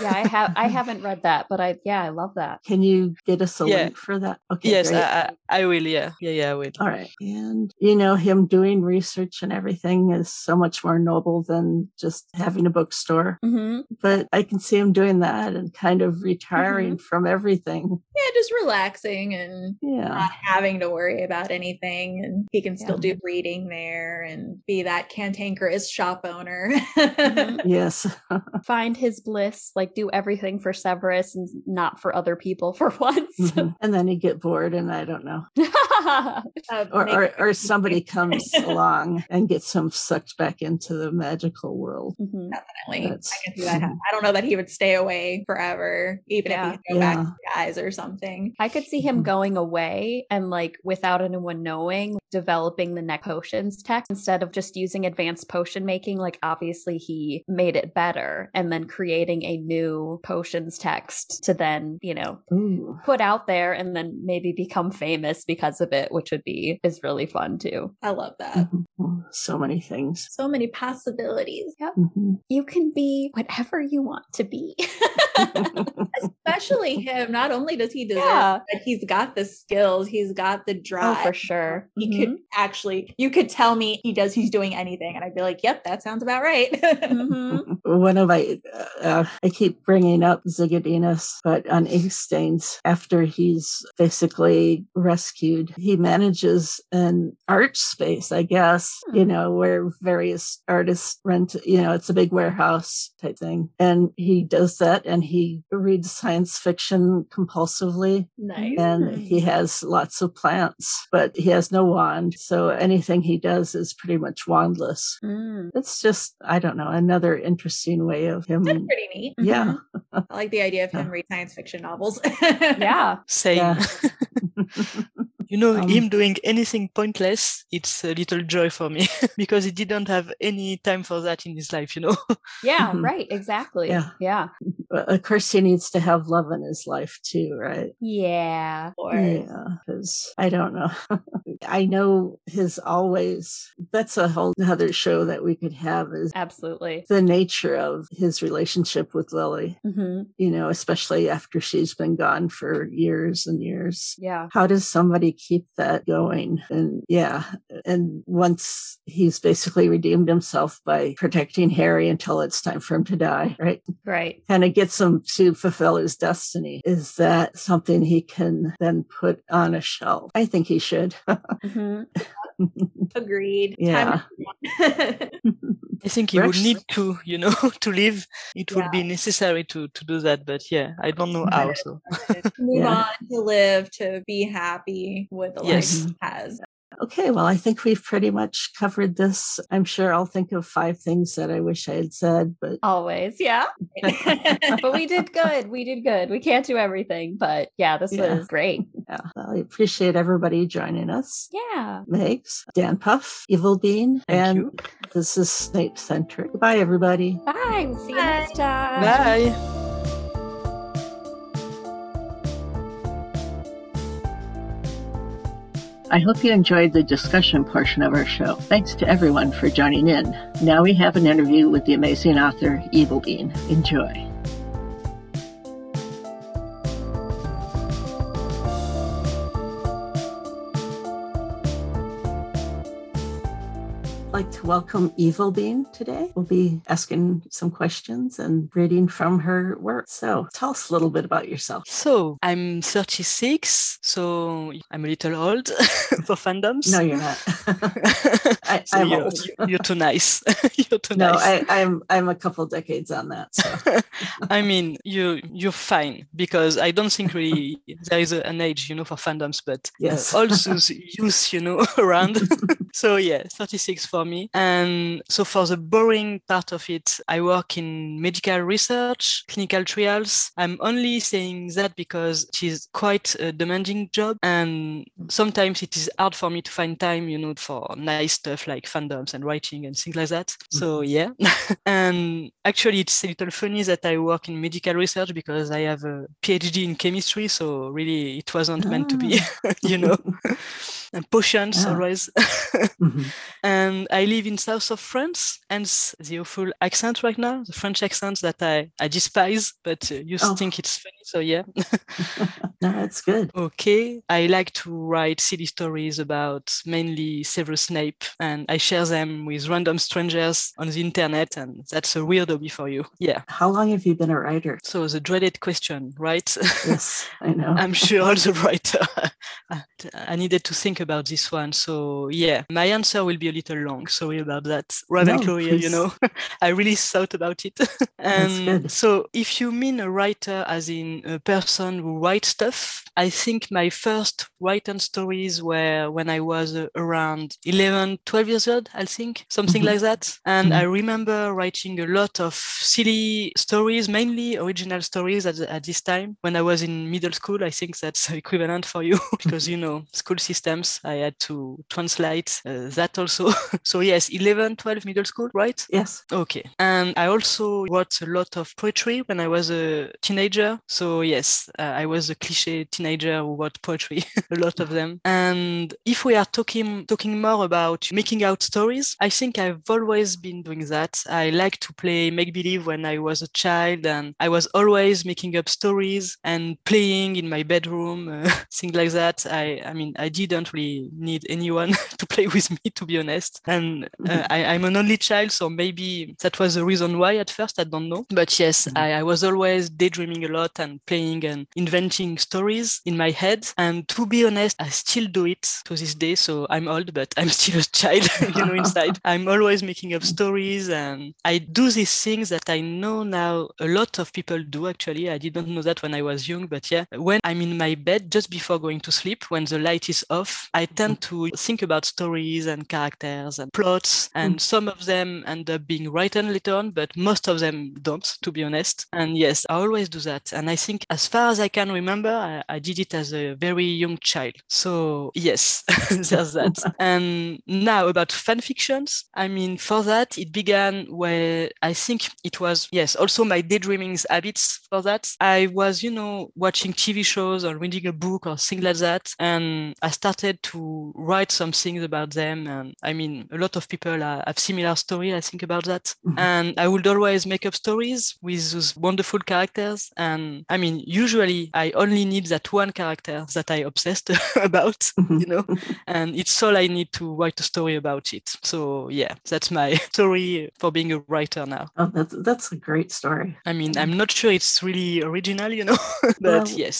[0.00, 3.14] yeah i have i haven't read that but i yeah i love that Can you
[3.26, 3.76] get us a Yeah.
[3.84, 4.38] link for that?
[4.52, 4.70] Okay.
[4.70, 4.90] yes.
[4.92, 5.00] I,
[5.48, 5.86] I, I will.
[5.86, 6.70] Yeah, yeah, yeah, I will.
[6.80, 7.10] All right.
[7.20, 12.28] And, you know, him doing research and everything is so much more noble than just
[12.34, 13.38] having a bookstore.
[13.42, 17.08] hmm But I can see him doing that and kind of retiring Mm-hmm.
[17.08, 17.82] from everything.
[18.16, 20.08] yeah, just relaxing and Yeah.
[20.08, 23.14] not having to worry about anything and he can still Yeah.
[23.14, 26.70] do reading there and be that cantankerous shop owner.
[26.96, 27.60] Mhm.
[27.78, 28.06] Yes.
[28.66, 33.36] find his bliss like do everything for severus and not for other people for once
[33.40, 33.74] Mhm.
[33.80, 35.44] and then you get bored and I don't know.
[36.92, 42.16] Or, or, or somebody comes along and gets him sucked back into the magical world.
[42.20, 42.50] Mhm.
[42.50, 43.08] Definitely.
[43.08, 43.82] That's- I can see that.
[43.82, 46.66] I don't know that he would stay away forever, even Yeah.
[46.68, 47.24] if he could go back Yeah.
[47.24, 48.54] to guys or something.
[48.58, 49.24] I could see him Mhm.
[49.24, 54.76] going away and like without anyone knowing, developing the neck potions text instead of just
[54.76, 56.18] using advanced potion making.
[56.18, 60.20] Like obviously he made it better and then creating a new
[60.62, 62.98] potions text to then, you know, Ooh.
[63.04, 67.00] put out there and then maybe become famous because of it, which would be is
[67.02, 67.94] really fun too.
[68.02, 68.68] I love that.
[68.98, 69.24] Mhm.
[69.30, 70.26] So many things.
[70.30, 72.38] So many possibilities, Mhm.
[72.48, 74.74] You can be whatever you want to be.
[76.22, 77.32] especially him.
[77.32, 78.56] Not only does he deserve, Yeah.
[78.56, 81.22] it, but he's got the skills, he's got the oh, drive.
[81.26, 81.88] for sure.
[81.96, 82.18] He Mhm.
[82.18, 85.62] could actually, you could tell me he does, he's doing anything, and I'd be like,
[85.62, 86.70] "Yep, that sounds about right."
[87.12, 87.78] Mhm.
[87.84, 88.60] One of my,
[89.02, 96.80] uh, I keep bringing up Zigadinus, but on Inkstains, after he's basically rescued, he manages
[96.92, 99.16] an art space, I guess, Hmm.
[99.16, 103.70] you know, where various artists rent, you know, it's a big warehouse type thing.
[103.78, 108.78] And he does that and he reads science fiction compulsively nice.
[108.78, 112.34] and he has lots of plants, but he has no wand.
[112.38, 115.16] So anything he does is pretty much wandless.
[115.24, 115.70] Mm.
[115.74, 118.64] It's just, I don't know, another interesting way of him.
[118.64, 119.34] That's pretty neat.
[119.38, 119.74] Yeah.
[120.30, 121.12] I like the idea of him Yeah.
[121.12, 122.20] read science fiction novels.
[122.42, 123.18] Yeah.
[123.26, 123.56] Same.
[123.58, 123.78] Yeah.
[125.52, 129.70] You know, Um, him doing anything pointless, it's a little joy for me because he
[129.70, 132.16] didn't have any time for that in his life, you know.
[132.64, 133.26] Yeah, right.
[133.30, 133.88] Exactly.
[133.88, 134.10] Yeah.
[134.18, 134.48] Yeah.
[134.92, 137.92] Of course, he needs to have love in his life too, right?
[138.00, 138.92] Yeah.
[138.98, 140.90] or Yeah, because I don't know.
[141.66, 147.04] I know his always that's a whole other show that we could have is Absolutely.
[147.08, 152.48] the nature of his relationship with Lily, hmm you know, especially after she's been gone
[152.48, 154.14] for years and years.
[154.18, 154.48] Yeah.
[154.52, 156.62] How does somebody keep that going?
[156.70, 157.44] And yeah,
[157.84, 163.16] and once he's basically redeemed himself by protecting Harry until it's time for him to
[163.16, 163.82] die, right?
[164.04, 164.42] Right.
[164.48, 166.80] Kind of gets him to fulfill his destiny.
[166.84, 170.32] Is that something he can then put on a shelf?
[170.34, 171.14] I think he should.
[171.62, 172.02] hmm
[173.14, 173.76] Agreed.
[173.78, 174.22] Yeah.
[176.04, 178.26] I think he would need to, you know, to live.
[178.56, 181.72] It would be necessary to to do that, but yeah, I don't know how.
[181.74, 182.00] So
[182.58, 183.04] Move Yeah.
[183.06, 185.94] on to live, to be happy with the Yes.
[185.94, 186.60] life he has.
[187.00, 189.58] Okay, well, I think we've pretty much covered this.
[189.70, 193.40] I'm sure I'll think of five things that I wish I had said, but Always.
[193.40, 193.66] Yeah.
[194.02, 195.68] but we did good.
[195.68, 196.30] We did good.
[196.30, 198.34] We can't do everything, but yeah, this Yeah.
[198.34, 198.82] was great.
[199.08, 201.48] yeah, I appreciate everybody joining us.
[201.52, 202.02] Yeah.
[202.08, 204.72] Megs, Dan Puff, Evil Bean, Thank and you.
[205.14, 206.52] this is Snape Centric.
[206.58, 207.38] Bye, everybody.
[207.44, 207.86] Bye.
[207.88, 209.02] We'll see you next time.
[209.02, 209.81] bye.
[216.12, 218.56] I hope you enjoyed the discussion portion of our show.
[218.56, 220.36] Thanks to everyone for joining in.
[220.60, 223.50] Now we have an interview with the amazing author Evil Bean.
[223.70, 224.31] Enjoy.
[234.62, 236.30] To welcome Evil Bean today.
[236.34, 240.06] We'll be asking some questions and reading from her work.
[240.08, 241.84] So tell us a little bit about yourself.
[241.88, 245.68] So I'm 36, so I'm a little old
[246.24, 246.90] for fandoms.
[246.92, 247.38] No, you're not.
[248.68, 249.38] I, So I'm you're, old.
[249.68, 250.42] you're too nice.
[250.76, 251.64] you're too No, nice.
[251.68, 253.54] I, I'm I'm a couple decades on that.
[253.54, 254.00] So
[254.48, 258.88] I mean, you you're fine because I don't think really there is a, an age,
[258.88, 260.34] you know, for fandoms, but Yes.
[260.34, 262.38] uh, all youth, you know, around.
[262.92, 264.50] so yeah, 36 for me.
[264.54, 270.50] And so for the boring part of it, I work in medical research, clinical trials.
[270.56, 276.10] I'm only saying that because it is quite a demanding job, and sometimes it is
[276.18, 279.86] hard for me to find time, you know, for nice stuff like fandoms and writing
[279.86, 280.54] and things like that.
[280.70, 281.30] So yeah,
[281.86, 286.04] and actually, it's a little funny that I work in medical research because I have
[286.04, 287.48] a PhD in chemistry.
[287.48, 289.38] So really, it wasn't meant to be,
[289.82, 290.16] you know,
[291.12, 291.90] and potions Ah.
[291.94, 292.30] always.
[293.00, 293.24] Mhm.
[293.62, 298.02] and I live in south of France, hence the awful accent right now, the French
[298.02, 300.54] accent that I, I despise, but uh, you Oh.
[300.56, 301.16] think it's funny.
[301.24, 301.62] So yeah.
[302.82, 303.50] no, it's good.
[303.54, 304.20] Okay.
[304.28, 309.68] I like to write silly stories about mainly Severus Snape, and I share them with
[309.68, 313.04] random strangers on the internet, and that's a weird hobby for you.
[313.18, 313.42] Yeah.
[313.48, 314.78] How long have you been a writer?
[314.84, 316.56] So the dreaded question, right?
[316.86, 317.74] Yes, I know.
[317.78, 318.98] I'm sure all the writer.
[320.14, 321.72] I needed to think about this one.
[321.72, 324.06] So yeah, my answer will be a little long.
[324.32, 324.94] Sorry about that.
[325.10, 325.90] Ravenclaw, you please.
[325.90, 326.12] know,
[326.62, 327.78] I really thought about it.
[328.18, 333.28] and so if you mean a writer as in a person who writes stuff, I
[333.28, 338.88] think my first written stories were when I was uh, around 11, 12 years old,
[338.94, 339.86] I think, something Mhm.
[339.86, 340.38] like that.
[340.46, 340.76] And Mhm.
[340.76, 346.36] I remember writing a lot of silly stories, mainly original stories at, at this time.
[346.40, 350.04] When I was in middle school, I think that's equivalent for you because, you know,
[350.12, 353.52] school systems, I had to translate uh, that also.
[353.84, 355.86] so yes, 11, 12 middle school, right?
[355.90, 356.24] yes.
[356.32, 356.62] Okay.
[356.78, 360.78] And I also wrote a lot of poetry when I was a teenager.
[360.88, 365.20] So yes, uh, I was a cliche teenager who wrote poetry, a lot of them.
[365.24, 370.36] And if we are talking talking more about making out stories, I think I've always
[370.36, 371.22] been doing that.
[371.28, 375.24] I like to play make believe when I was a child, and I was always
[375.24, 379.46] making up stories and playing in my bedroom, uh, things like that.
[379.46, 383.60] I I mean I didn't really need anyone to play with me, to be honest.
[383.66, 387.50] And uh, I, I'm an only child, so maybe that was the reason why at
[387.50, 388.24] first, I don't know.
[388.30, 388.98] But yes, Mhm.
[388.98, 393.66] I, I was always daydreaming a lot and playing and inventing stories in my head.
[393.78, 396.34] And to be honest, I still do it to this day.
[396.34, 399.18] So I'm old, but I'm still a child, you know, inside.
[399.24, 403.86] I'm always making up stories and I do these things that I know now a
[403.86, 405.30] lot of people do actually.
[405.30, 408.30] I didn't know that when I was young, but yeah, when I'm in my bed
[408.30, 412.04] just before going to sleep, when the light is off, I tend to think about
[412.04, 413.72] stories and characters and
[414.34, 414.60] And mm.
[414.60, 418.52] some of them end up being written later on, but most of them don't, to
[418.52, 419.06] be honest.
[419.12, 420.52] And yes, I always do that.
[420.52, 423.54] And I think as far as I can remember, I, I did it as a
[423.54, 424.54] very young child.
[424.68, 426.94] So yes, there's that.
[426.98, 432.60] and now about fan fictions, I mean, for that, it began where I think it
[432.60, 435.34] was, yes, also my daydreaming habits for that.
[435.40, 439.34] I was, you know, watching TV shows or reading a book or things like that.
[439.38, 442.66] And and I started to write some things about them.
[442.66, 446.04] And I mean, a lot of people have similar story, I think about that.
[446.26, 446.38] Mhm.
[446.38, 450.00] And I would always make up stories with those wonderful characters.
[450.16, 454.30] And I mean, usually I only need that one character that I obsessed
[454.68, 455.40] about, Mhm.
[455.42, 455.64] you know,
[456.06, 458.46] and it's all I need to write a story about it.
[458.70, 458.78] So
[459.20, 461.84] yeah, that's my story for being a writer now.
[462.00, 463.48] Oh, that's that's a great story.
[463.70, 466.96] I mean, I'm not sure it's really original, you know, but Well, yes,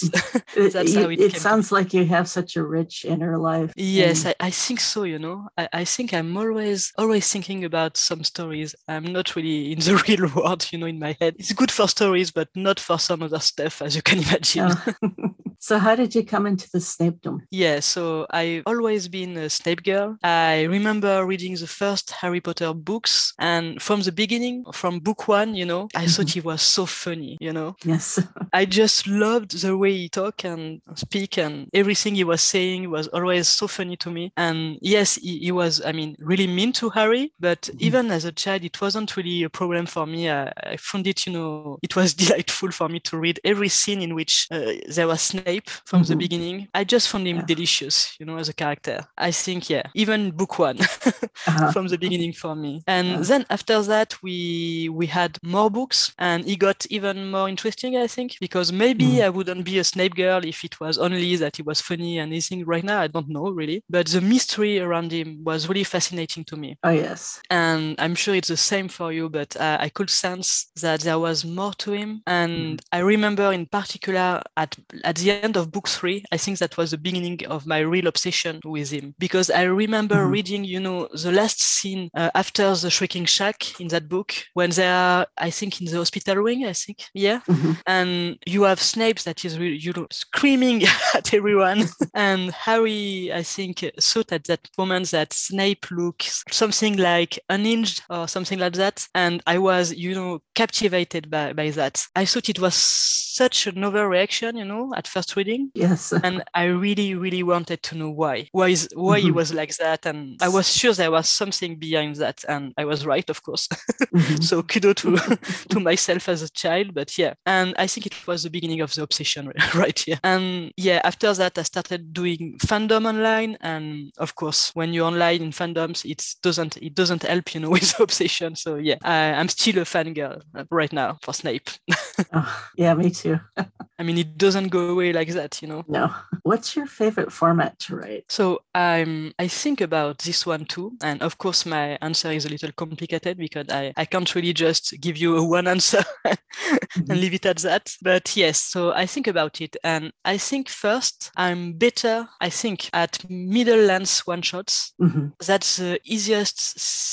[0.56, 3.70] It, That's you- how it it sounds like you have such a rich inner life.
[3.76, 5.38] yes, and- I, I think so, you know.
[5.62, 8.74] I, I think I'm always always thinking about some stories.
[8.88, 11.36] I'm not really in the real world, you know, in my head.
[11.38, 14.68] It's good for stories, but not for some other stuff, as you can imagine.
[14.68, 14.92] Yeah.
[15.64, 17.38] so, how did you come into the Snapedom?
[17.52, 20.16] Yeah, so I've always been a Snape girl.
[20.24, 25.54] I remember reading the first Harry Potter books, and from the beginning, from book one,
[25.54, 27.76] you know, I thought he was so funny, you know.
[27.84, 28.18] Yes.
[28.52, 33.06] I just loved the way he talk and speak, and everything he was saying was
[33.08, 34.32] always so funny to me.
[34.36, 37.80] And yes, he, he was, I mean, really mean to Harry, but Mhm.
[37.80, 40.28] even as a child, it wasn't really a problem for me.
[40.28, 44.02] I, I found it, you know, it was delightful for me to read every scene
[44.02, 45.51] in which uh, there was Snape
[45.84, 46.18] from the Mhm.
[46.18, 46.68] beginning.
[46.74, 47.44] I just found him Yeah.
[47.46, 49.06] delicious, you know, as a character.
[49.18, 50.78] I think, yeah, even book one
[51.46, 51.72] Uh-huh.
[51.72, 52.82] from the beginning for me.
[52.86, 53.20] And Yeah.
[53.20, 58.06] then after that, we we had more books, and he got even more interesting, I
[58.06, 59.24] think, because maybe Mhm.
[59.24, 62.32] I wouldn't be a Snape girl if it was only that he was funny and
[62.32, 62.64] anything.
[62.64, 66.56] Right now, I don't know really, but the mystery around him was really fascinating to
[66.56, 66.76] me.
[66.84, 67.40] Oh, yes.
[67.50, 71.18] And I'm sure it's the same for you, but uh, I could sense that there
[71.18, 72.22] was more to him.
[72.26, 76.76] And I remember in particular at, at the end of book three, I think that
[76.76, 80.30] was the beginning of my real obsession with him because I remember Mhm.
[80.30, 84.70] reading, you know, the last scene uh, after the Shrieking Shack in that book when
[84.70, 86.98] they are, I think, in the hospital wing, I think.
[87.14, 87.80] Yeah Mhm.
[87.86, 90.82] and you have Snape that is really, you know, screaming
[91.14, 91.88] at everyone.
[92.14, 98.28] and Harry, I think, thought at that moment that Snape looks something like unhinged or
[98.28, 99.06] something like that.
[99.14, 102.04] And I was, you know, captivated by, by that.
[102.14, 105.70] I thought it was such an overreaction, you know, at first reading.
[105.74, 106.12] Yes.
[106.24, 108.48] And I really, really wanted to know why.
[108.52, 109.34] Why is why he Mhm.
[109.34, 110.06] was like that?
[110.06, 112.44] And I was sure there was something behind that.
[112.48, 113.68] And I was right, of course.
[114.12, 114.42] Mhm.
[114.42, 115.16] so kudo to
[115.70, 118.94] to myself as a child but yeah and i think it was the beginning of
[118.94, 124.34] the obsession right here and yeah after that i started doing fandom online and of
[124.34, 128.54] course when you're online in fandoms it doesn't it doesn't help you know with obsession
[128.54, 131.70] so yeah I, i'm still a fangirl uh, right now for snape
[132.34, 133.38] Oh, yeah, me too.
[134.02, 136.10] I mean it doesn't go away like that you know No.
[136.42, 138.24] What's your favorite format to write?
[138.28, 140.96] So I'm I think about this one too.
[141.00, 145.00] And of course my answer is a little complicated because I, I can't really just
[145.00, 146.38] give you a one answer and
[146.96, 147.20] Mhm.
[147.20, 147.94] leave it at that.
[148.02, 149.76] But yes, so I think about it.
[149.84, 154.92] And I think first I'm better, I think, at middle length one shots.
[155.00, 155.32] Mhm.
[155.46, 156.58] That's the easiest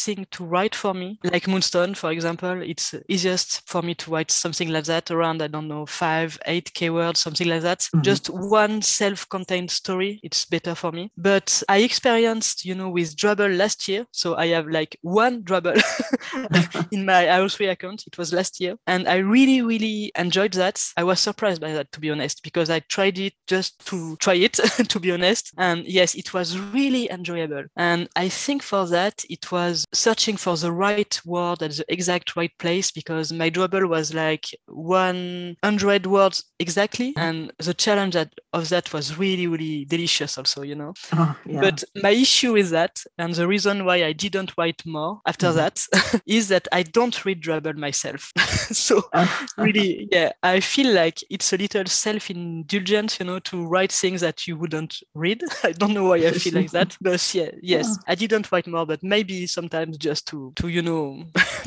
[0.05, 1.19] thing to write for me.
[1.23, 5.47] Like Moonstone, for example, it's easiest for me to write something like that around, I
[5.47, 7.81] don't know, five, eight K words, something like that.
[7.93, 8.03] Mhm.
[8.03, 10.19] Just one self-contained story.
[10.23, 11.11] It's better for me.
[11.17, 14.05] But I experienced, you know, with Drabble last year.
[14.11, 15.75] So I have like one Drabble
[16.91, 18.03] in my AO3 account.
[18.07, 18.75] It was last year.
[18.87, 20.81] And I really, really enjoyed that.
[20.95, 24.35] I was surprised by that, to be honest, because I tried it just to try
[24.35, 24.53] it,
[24.89, 25.51] to be honest.
[25.57, 27.65] And yes, it was really enjoyable.
[27.75, 32.35] And I think for that, it was searching for the right word at the exact
[32.35, 36.68] right place because my Drabble was like 100 words exactly.
[37.17, 40.93] And the challenge that, of that was really, really delicious also, you know.
[41.13, 41.61] Oh, yeah.
[41.61, 45.55] But my issue with that, and the reason why I didn't write more after Mhm.
[45.55, 45.85] that,
[46.27, 48.31] is that I don't read Drabble myself.
[48.71, 53.91] so Oh, really, yeah, I feel like it's a little self-indulgent, you know, to write
[53.91, 55.41] things that you wouldn't read.
[55.63, 58.85] I don't know why I feel like that, but yeah, yes, I didn't write more,
[58.85, 61.23] but maybe sometimes just to, to you know,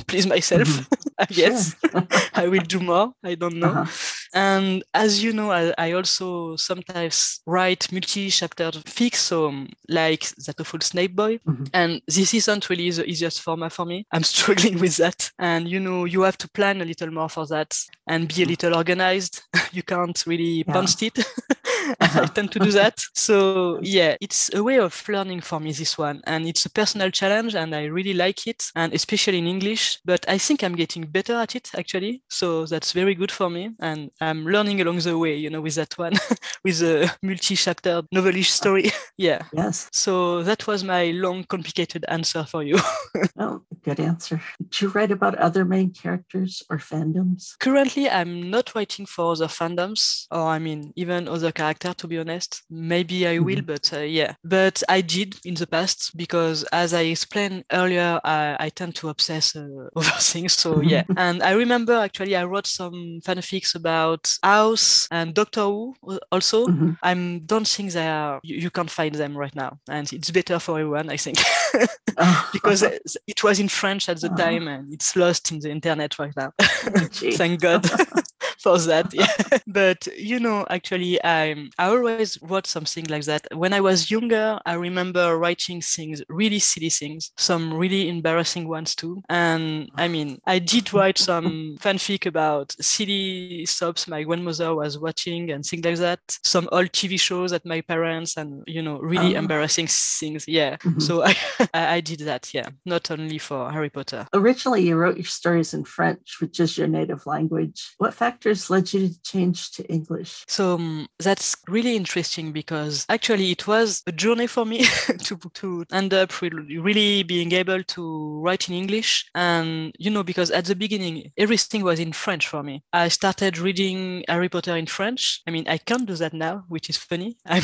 [0.06, 0.68] please myself.
[0.68, 0.86] Mhm.
[1.18, 2.06] I guess Sure.
[2.34, 3.12] I will do more.
[3.24, 3.70] I don't know.
[3.72, 3.86] Uh-huh.
[4.34, 10.60] And as you know, I, I also sometimes write multi-chapter fics, so um, like that
[10.60, 11.38] awful Snape Boy.
[11.46, 11.68] Mhm.
[11.72, 14.06] And this isn't really the easiest format for me.
[14.12, 15.30] I'm struggling with that.
[15.38, 18.46] And you know, you have to plan a little more for that and be a
[18.46, 19.42] little organized.
[19.72, 20.72] you can't really Yeah.
[20.72, 21.18] post it.
[22.00, 22.26] I Uh-huh.
[22.26, 23.00] tend to do that.
[23.14, 26.20] So yeah, it's a way of learning for me, this one.
[26.26, 28.64] And it's a personal challenge and I really like it.
[28.74, 32.22] And especially in English, but I think I'm getting better at it actually.
[32.28, 33.70] So that's very good for me.
[33.80, 36.12] And I'm learning along the way, you know, with that one,
[36.64, 38.90] with a multi-chapter novelish story.
[39.16, 39.42] yeah.
[39.52, 39.88] Yes.
[39.92, 42.78] So that was my long, complicated answer for you.
[43.38, 44.40] Oh, good answer.
[44.70, 47.58] Do you write about other main characters or fandoms?
[47.58, 52.06] Currently, I'm not writing for other fandoms, or I mean, even other characters character, to
[52.08, 52.62] be honest.
[52.70, 54.34] Maybe I will, but uh, yeah.
[54.44, 59.08] But I did in the past because, as I explained earlier, I, I tend to
[59.08, 59.66] obsess uh,
[59.96, 60.52] over things.
[60.54, 61.04] So yeah.
[61.16, 66.66] and I remember actually I wrote some fanfics about House and Doctor Who uh, also.
[66.66, 66.96] Mhm.
[67.02, 67.14] I
[67.46, 69.78] don't think they are, you, you can't find them right now.
[69.88, 71.38] And it's better for everyone, I think.
[72.18, 74.36] Oh, because it was in French at the Oh.
[74.36, 76.52] time and it's lost in the internet right now.
[77.38, 77.86] Thank God
[78.62, 79.12] for that.
[79.12, 79.26] Yeah.
[79.66, 83.46] But you know, actually, I I always wrote something like that.
[83.54, 88.94] When I was younger, I remember writing things, really silly things, some really embarrassing ones
[88.94, 89.22] too.
[89.28, 95.50] And I mean, I did write some fanfic about silly soaps my grandmother was watching
[95.50, 96.20] and things like that.
[96.44, 99.38] Some old TV shows that my parents and you know, really Oh.
[99.38, 99.88] embarrassing
[100.20, 100.44] things.
[100.48, 100.76] Yeah.
[100.84, 101.00] Mhm.
[101.02, 101.34] So I,
[101.74, 102.52] I I did that.
[102.54, 102.68] Yeah.
[102.84, 104.26] Not only for Harry Potter.
[104.34, 107.78] Originally, you wrote your stories in French, which is your native language.
[107.98, 110.44] What factors led you to change to English?
[110.48, 114.84] So um, that's really interesting because actually it was a journey for me
[115.24, 119.26] to to end up really, being able to write in English.
[119.34, 122.82] And you know, because at the beginning everything was in French for me.
[122.92, 125.40] I started reading Harry Potter in French.
[125.46, 127.36] I mean, I can't do that now, which is funny.
[127.46, 127.62] I'm,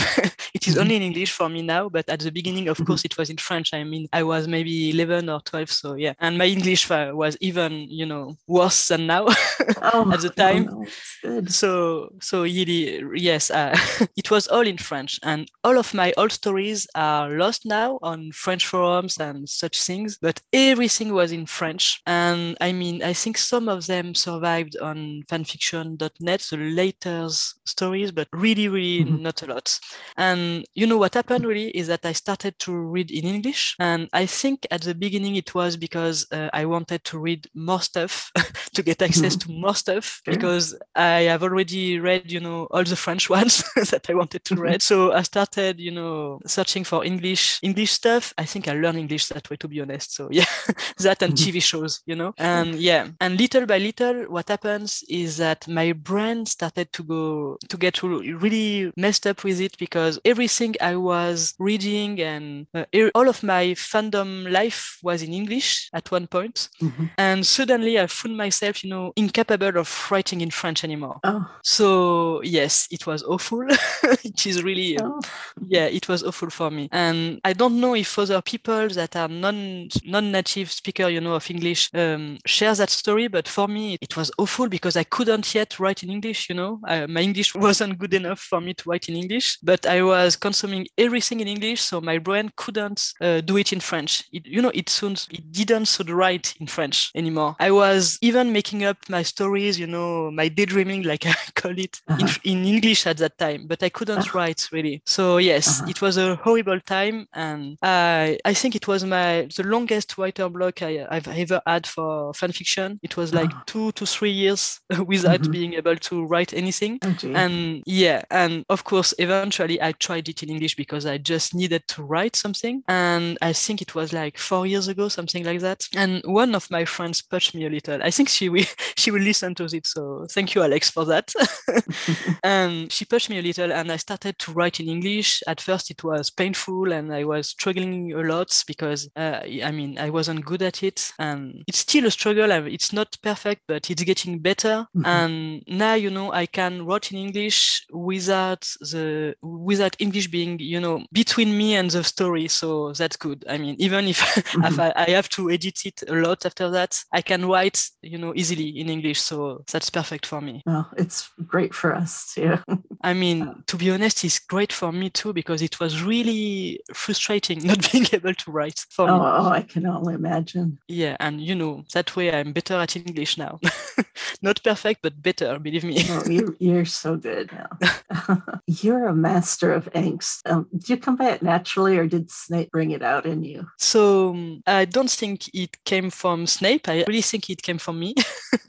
[0.54, 0.80] it is Mhm.
[0.80, 2.86] only in English for me now, but at the beginning, of Mhm.
[2.86, 3.72] course, it was in French.
[3.74, 6.14] I mean, I was maybe 11 or 12, so yeah.
[6.20, 9.26] And my English was even, you know, worse than now.
[9.82, 11.52] Oh, At the time, no, it's good.
[11.52, 13.76] so so really yes uh,
[14.16, 18.30] it was all in french and all of my old stories are lost now on
[18.32, 23.38] french forums and such things but everything was in french and i mean i think
[23.38, 27.28] some of them survived on fanfiction.net the later
[27.64, 29.20] stories but really really Mhm.
[29.20, 29.78] not a lot
[30.16, 34.08] and you know what happened really is that i started to read in english and
[34.12, 38.30] i think at the beginning it was because uh, i wanted to read more stuff
[38.74, 40.34] to get access to more stuff Sure.
[40.68, 44.56] Because I have already read, you know, all the French ones that I wanted to
[44.60, 44.82] read.
[44.82, 48.34] So I started, you know, searching for English English stuff.
[48.38, 50.14] I think I learned English that way, to be honest.
[50.14, 50.46] So yeah,
[50.98, 51.36] that and Mhm.
[51.36, 55.92] TV shows, you know, and yeah, and little by little, what happens is that my
[55.92, 61.54] brain started to go to get really messed up with it because everything I was
[61.58, 66.68] reading and uh, all of my fandom life was in English at one point.
[66.82, 67.10] Mhm.
[67.18, 71.20] And suddenly I found myself, you know, incapable of writing in French anymore.
[71.24, 73.66] Oh, So yes, it was awful.
[74.24, 75.20] it is really, oh.
[75.66, 76.88] yeah, it was awful for me.
[76.92, 81.50] And I don't know if other people that are non non-native speaker, you know, of
[81.50, 83.28] English, um, share that story.
[83.28, 86.48] But for me, it was awful because I couldn't yet write in English.
[86.48, 89.58] You know, uh, my English wasn't good enough for me to write in English.
[89.62, 93.80] But I was consuming everything in English, so my brain couldn't uh, do it in
[93.80, 94.24] French.
[94.32, 97.56] It, you know, it sounds it didn't sound right in French anymore.
[97.60, 101.94] I was even making up my stories, you know, my daydreaming, like I call it,
[102.20, 102.40] in, Uh-huh.
[102.52, 104.38] in English at that time, but I couldn't Uh-huh.
[104.38, 104.96] write really.
[105.16, 105.90] So yes, Uh-huh.
[105.92, 107.16] it was a horrible time,
[107.46, 111.84] and I I think it was my the longest writer block I, I've ever had
[111.94, 112.98] for fanfiction.
[113.08, 113.72] It was like Uh-huh.
[113.72, 114.80] two to three years
[115.12, 115.52] without Mhm.
[115.56, 116.98] being able to write anything.
[117.20, 117.34] Gee.
[117.34, 121.82] And yeah, and of course, eventually I tried it in English because I just needed
[121.94, 122.82] to write something.
[122.88, 125.88] And I think it was like four years ago, something like that.
[125.96, 128.00] And one of my friends pushed me a little.
[128.08, 128.64] I think she will
[129.00, 129.86] she will listen to it.
[129.86, 131.32] So thank you, Alex, for that.
[132.42, 135.42] and she pushed me a little, and I started to write in English.
[135.46, 139.98] At first, it was painful, and I was struggling a lot because uh, I mean
[139.98, 142.50] I wasn't good at it, and it's still a struggle.
[142.66, 144.86] It's not perfect, but it's getting better.
[144.96, 145.06] Mhm.
[145.06, 150.80] And now you know I can write in English without the without English being you
[150.80, 152.48] know between me and the story.
[152.48, 153.44] So that's good.
[153.48, 154.20] I mean, even if,
[154.64, 158.18] if I, I have to edit it a lot after that, I can write you
[158.18, 159.20] know easily in English.
[159.20, 160.62] So that's perfect for me.
[160.66, 162.58] well, it's great for us too.
[163.08, 167.58] I mean, to be honest, it's great for me too because it was really frustrating
[167.66, 169.24] not being able to write for oh, me.
[169.24, 170.78] oh, I can only imagine.
[170.88, 173.60] Yeah, and you know that way I'm better at English now.
[174.42, 175.58] not perfect, but better.
[175.58, 176.04] Believe me.
[176.10, 178.42] Oh, you're, you're so good now.
[178.66, 180.40] you're a master of angst.
[180.44, 183.66] Um, did you come by it naturally or did Snape bring it out in you?
[183.78, 186.90] So um, I don't think it came from Snape.
[186.90, 188.14] I really think it came from me,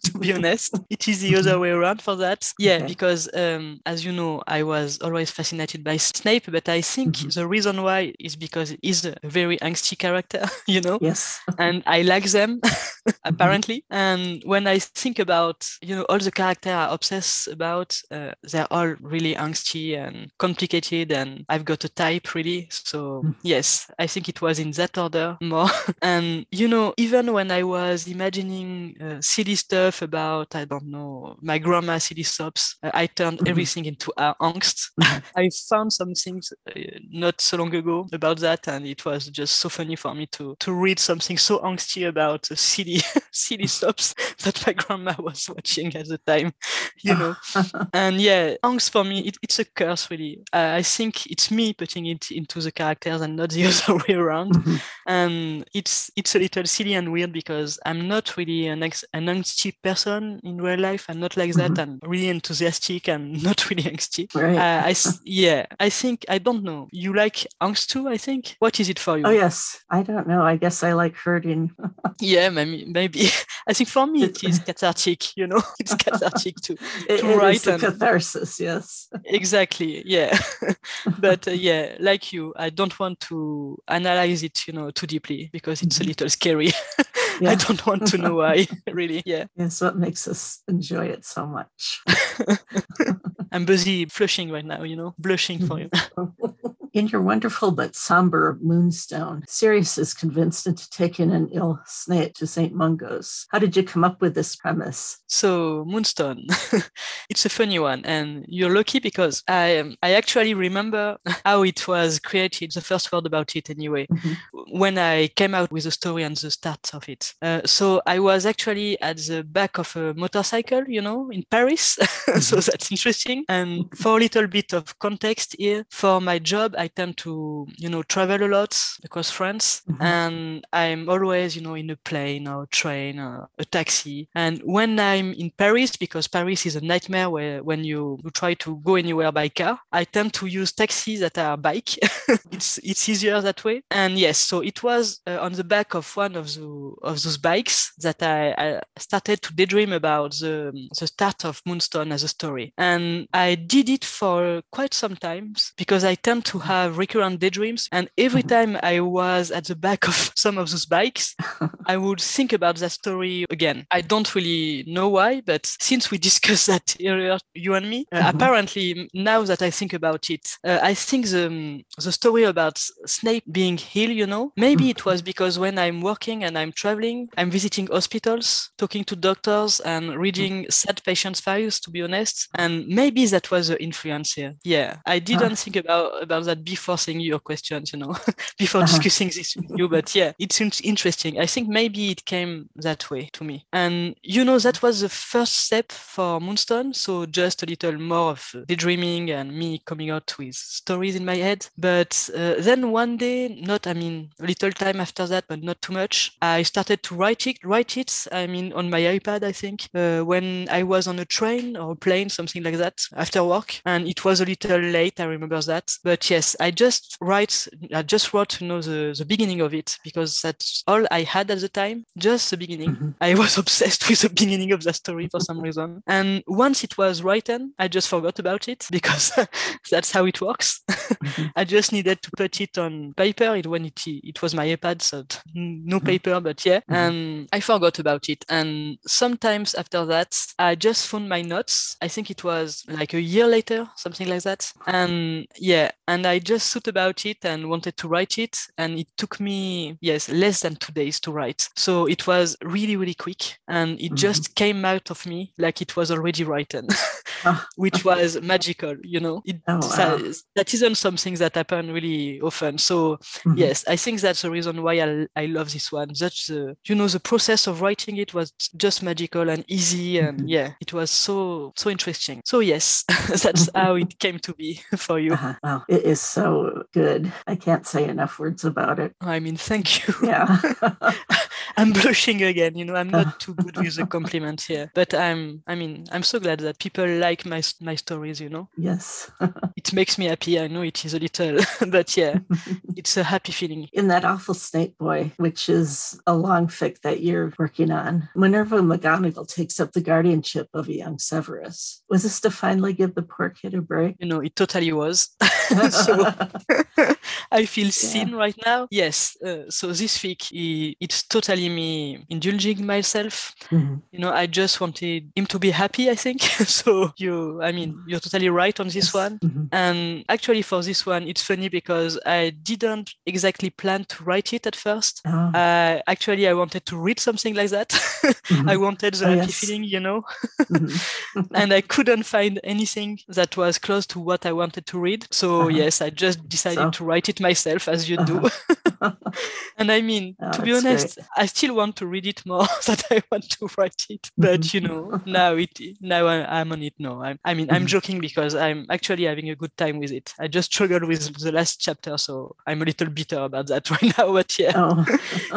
[0.06, 0.80] to be honest.
[0.90, 2.54] It is the other way around for that.
[2.58, 2.88] Yeah, Okay.
[2.88, 7.34] because um, as you know, I was always fascinated by Snape, but I think Mhm.
[7.34, 10.98] the reason why is because he's a very angsty character, you know?
[11.02, 11.40] Yes.
[11.58, 12.60] and I like them
[13.24, 13.84] apparently.
[13.90, 18.72] And when I think about you know all the characters I obsess about, uh, they're
[18.72, 22.68] all really angsty and complicated, and I've got a type really.
[22.70, 23.36] So Mm.
[23.44, 25.70] yes, I think it was in that order more.
[26.02, 31.38] and you know, even when I was imagining uh, silly stuff about I don't know
[31.42, 33.50] my grandma silly soaps, uh, I turned Mhm.
[33.50, 34.92] everything into to uh, angst.
[35.36, 36.80] I found some things uh,
[37.10, 40.56] not so long ago about that, and it was just so funny for me to
[40.60, 43.02] to read something so angsty about silly
[43.32, 46.54] silly stops that my grandma was watching at the time,
[46.98, 47.36] you know.
[47.94, 50.42] and yeah, angst for me, it, it's a curse really.
[50.54, 54.16] Uh, I think it's me putting it into the characters and not the other way
[54.16, 54.54] around.
[54.54, 54.76] Mm-hmm.
[55.08, 59.26] And it's it's a little silly and weird because I'm not really an ex- an
[59.26, 61.06] angsty person in real life.
[61.10, 61.78] I'm not like that.
[61.80, 64.34] I'm really enthusiastic and not really angsty.
[64.36, 64.58] Right.
[64.58, 64.96] Uh, I
[65.26, 66.88] yeah, I think I don't know.
[66.92, 68.08] You like angst too?
[68.08, 68.56] I think.
[68.60, 69.24] What is it for you?
[69.26, 69.84] Oh yes.
[69.90, 70.42] I don't know.
[70.42, 71.72] I guess I like hurting.
[72.22, 72.86] Yeah, maybe.
[72.86, 73.30] Maybe.
[73.68, 75.38] I think for me it is cathartic.
[75.38, 76.76] You know, it's cathartic too.
[77.08, 78.60] It, To it is write a and- catharsis.
[78.60, 79.08] Yes.
[79.26, 80.38] exactly yeah
[81.20, 85.50] but uh, yeah like you i don't want to analyze it you know too deeply
[85.52, 86.72] because it's a little scary
[87.48, 89.82] i don't want to know why really yeah Yes.
[89.82, 92.02] What makes us enjoy it so much?
[93.52, 95.90] i'm busy flushing right now you know blushing for you
[96.94, 102.48] In your wonderful but somber Moonstone, Sirius is convinced into taking an ill Snape to
[102.48, 102.74] St.
[102.74, 103.46] Mungo's.
[103.50, 105.18] How did you come up with this premise?
[105.28, 106.46] so moonstone
[107.30, 111.88] it's a funny one and you're lucky because i um, i actually remember how it
[111.88, 114.38] was created the first word about it anyway Mhm.
[114.72, 117.34] when I came out with the story and the start of it.
[117.42, 121.98] Uh, so I was actually at the back of a motorcycle, you know, in Paris.
[122.40, 123.46] so that's interesting.
[123.50, 127.90] And for a little bit of context here, for my job, I tend to, you
[127.90, 128.74] know, travel a lot
[129.04, 129.82] across France.
[129.90, 130.02] Mhm.
[130.02, 134.30] And I'm always, you know, in a plane or train or a taxi.
[134.36, 138.54] And when I'm in Paris, because Paris is a nightmare where when you, you try
[138.56, 141.92] to go anywhere by car, I tend to use taxis that are bike.
[142.52, 143.84] it's it's easier that way.
[143.92, 146.66] And yes, so it was uh, on the back of one of the
[147.04, 152.12] of those bikes that I, I started to daydream about the the start of Moonstone
[152.12, 152.74] as a story.
[152.78, 157.88] And I did it for quite some times because I tend to have recurrent daydreams.
[157.92, 161.36] And every time I was at the back of some of those bikes,
[161.94, 163.86] I would think about that story again.
[163.92, 168.20] I don't really know why, but since we discussed that earlier, you and me, uh,
[168.20, 168.30] Mhm.
[168.36, 172.78] apparently now that I think about it, uh, I think the um, the story about
[173.06, 177.20] Snape being healed, you know, maybe it was because when I'm working and I'm traveling,
[177.40, 181.80] I'm visiting hospitals, talking to doctors, and reading sad patients' files.
[181.80, 184.54] To be honest, and maybe that was the influence here.
[184.64, 188.16] Yeah, I didn't think about about that before seeing your questions, you know,
[188.58, 188.86] before Uh-huh.
[188.86, 189.90] discussing this with you.
[189.90, 191.40] But yeah, it seems interesting.
[191.40, 193.66] I think maybe it came that way to me.
[193.74, 196.94] And you know, that was the first step for Moonstone.
[196.94, 201.36] So just a little more of daydreaming and me coming out with stories in my
[201.36, 201.68] head.
[201.78, 205.82] But uh, then one day, not I mean a little time after that, but not
[205.82, 207.58] too much, I started to write it.
[207.64, 208.28] Write it.
[208.32, 211.96] I mean on my iPad, I think, uh, when I was on a train or
[211.96, 215.20] plane, something like that, after work, and it was a little late.
[215.20, 215.92] I remember that.
[216.04, 217.68] But yes, I just write.
[217.94, 221.50] I just wrote, you know, the the beginning of it because that's all I had
[221.52, 222.06] at the time.
[222.18, 222.96] Just the beginning.
[222.96, 223.16] Mhm.
[223.22, 226.02] I was obsessed with the beginning of the story for some reason.
[226.08, 229.32] And once it was written, I just forgot about it because
[229.92, 230.82] that's how it works.
[230.90, 231.52] Mhm.
[231.56, 233.56] I just needed to put it on paper.
[233.56, 235.24] It when it it was my iPad, so
[235.54, 236.80] no paper, but yeah.
[236.90, 236.96] Mhm.
[236.96, 238.46] And I forgot about it.
[238.50, 241.98] And sometimes after that, I just found my notes.
[242.02, 244.72] I think it was like a year later, something like that.
[244.88, 248.58] And yeah, and I just thought about it and wanted to write it.
[248.78, 251.70] And it took me, yes, less than two days to write.
[251.76, 253.58] So it was really, really quick.
[253.68, 254.18] And it Mhm.
[254.18, 256.88] just came out of me like it was already written,
[257.46, 257.66] Ah.
[257.78, 259.42] which was magical, you know?
[259.46, 260.20] It, Oh, wow.
[260.56, 262.78] that isn't something that happen really often.
[262.78, 263.58] So Mhm.
[263.58, 266.10] yes, I think that's the reason why I, I love this one.
[266.20, 270.20] That's the, you know, the process of writing it was just magical and easy.
[270.20, 270.50] And Mhm.
[270.50, 272.42] yeah, it was so, so interesting.
[272.46, 273.04] So yes,
[273.44, 275.34] that's how it came to be for you.
[275.34, 275.54] Uh-huh.
[275.64, 277.32] Wow, it is so good.
[277.48, 279.14] I can't say enough words about it.
[279.22, 280.14] I mean, thank you.
[280.24, 280.60] Yeah.
[281.78, 282.76] I'm blushing again.
[282.76, 285.64] You know, I'm not too good with the compliments here, but I'm.
[285.68, 288.42] I mean, I'm so glad that people like my my stories.
[288.42, 289.32] You know, yes.
[289.78, 290.60] it makes me happy.
[290.60, 292.40] I know it is a little, but yeah,
[292.96, 293.88] it's a happy feeling.
[293.94, 298.80] In that awful Snape Boy, which is a long fic that you're working on, Minerva
[298.80, 302.04] McGonagall takes up the guardianship of a young Severus.
[302.10, 304.16] Was this to finally give the poor kid a break?
[304.20, 305.30] You know, it totally was.
[305.92, 306.19] so
[307.52, 308.88] I feel seen right now.
[308.92, 309.38] Yes.
[309.42, 313.54] Uh, so this fic, i- it's totally me indulging myself.
[313.72, 314.02] Mhm.
[314.12, 316.10] You know, I just wanted him to be happy.
[316.10, 316.42] I think.
[316.68, 319.14] so you, I mean, you're totally right on this Yes.
[319.14, 319.40] one.
[319.40, 319.68] Mhm.
[319.72, 324.68] And actually, for this one, it's funny because I didn't exactly plan to write it
[324.68, 325.22] at first.
[325.26, 327.94] Oh, Uh, actually, I wanted to read something like that.
[328.68, 328.82] I mhm.
[328.82, 329.60] wanted the Oh, happy yes.
[329.60, 330.24] feeling, you know,
[330.70, 331.00] Mhm.
[331.54, 335.28] and I couldn't find anything that was close to what I wanted to read.
[335.32, 335.70] So Uh-huh.
[335.70, 338.46] yes, I just decided So- to write it myself, as you do.
[338.46, 338.89] Uh-huh.
[339.78, 342.98] And I mean, Oh, to be honest, I still want to read it more than
[343.12, 344.30] I want to write it.
[344.38, 346.94] But you know, now it now I, I'm on it.
[347.00, 347.88] No, I'm, I mean, I'm Mhm.
[347.88, 350.34] joking because I'm actually having a good time with it.
[350.40, 354.18] I just struggled with the last chapter, so I'm a little bitter about that right
[354.18, 354.34] now.
[354.34, 355.06] But yeah oh.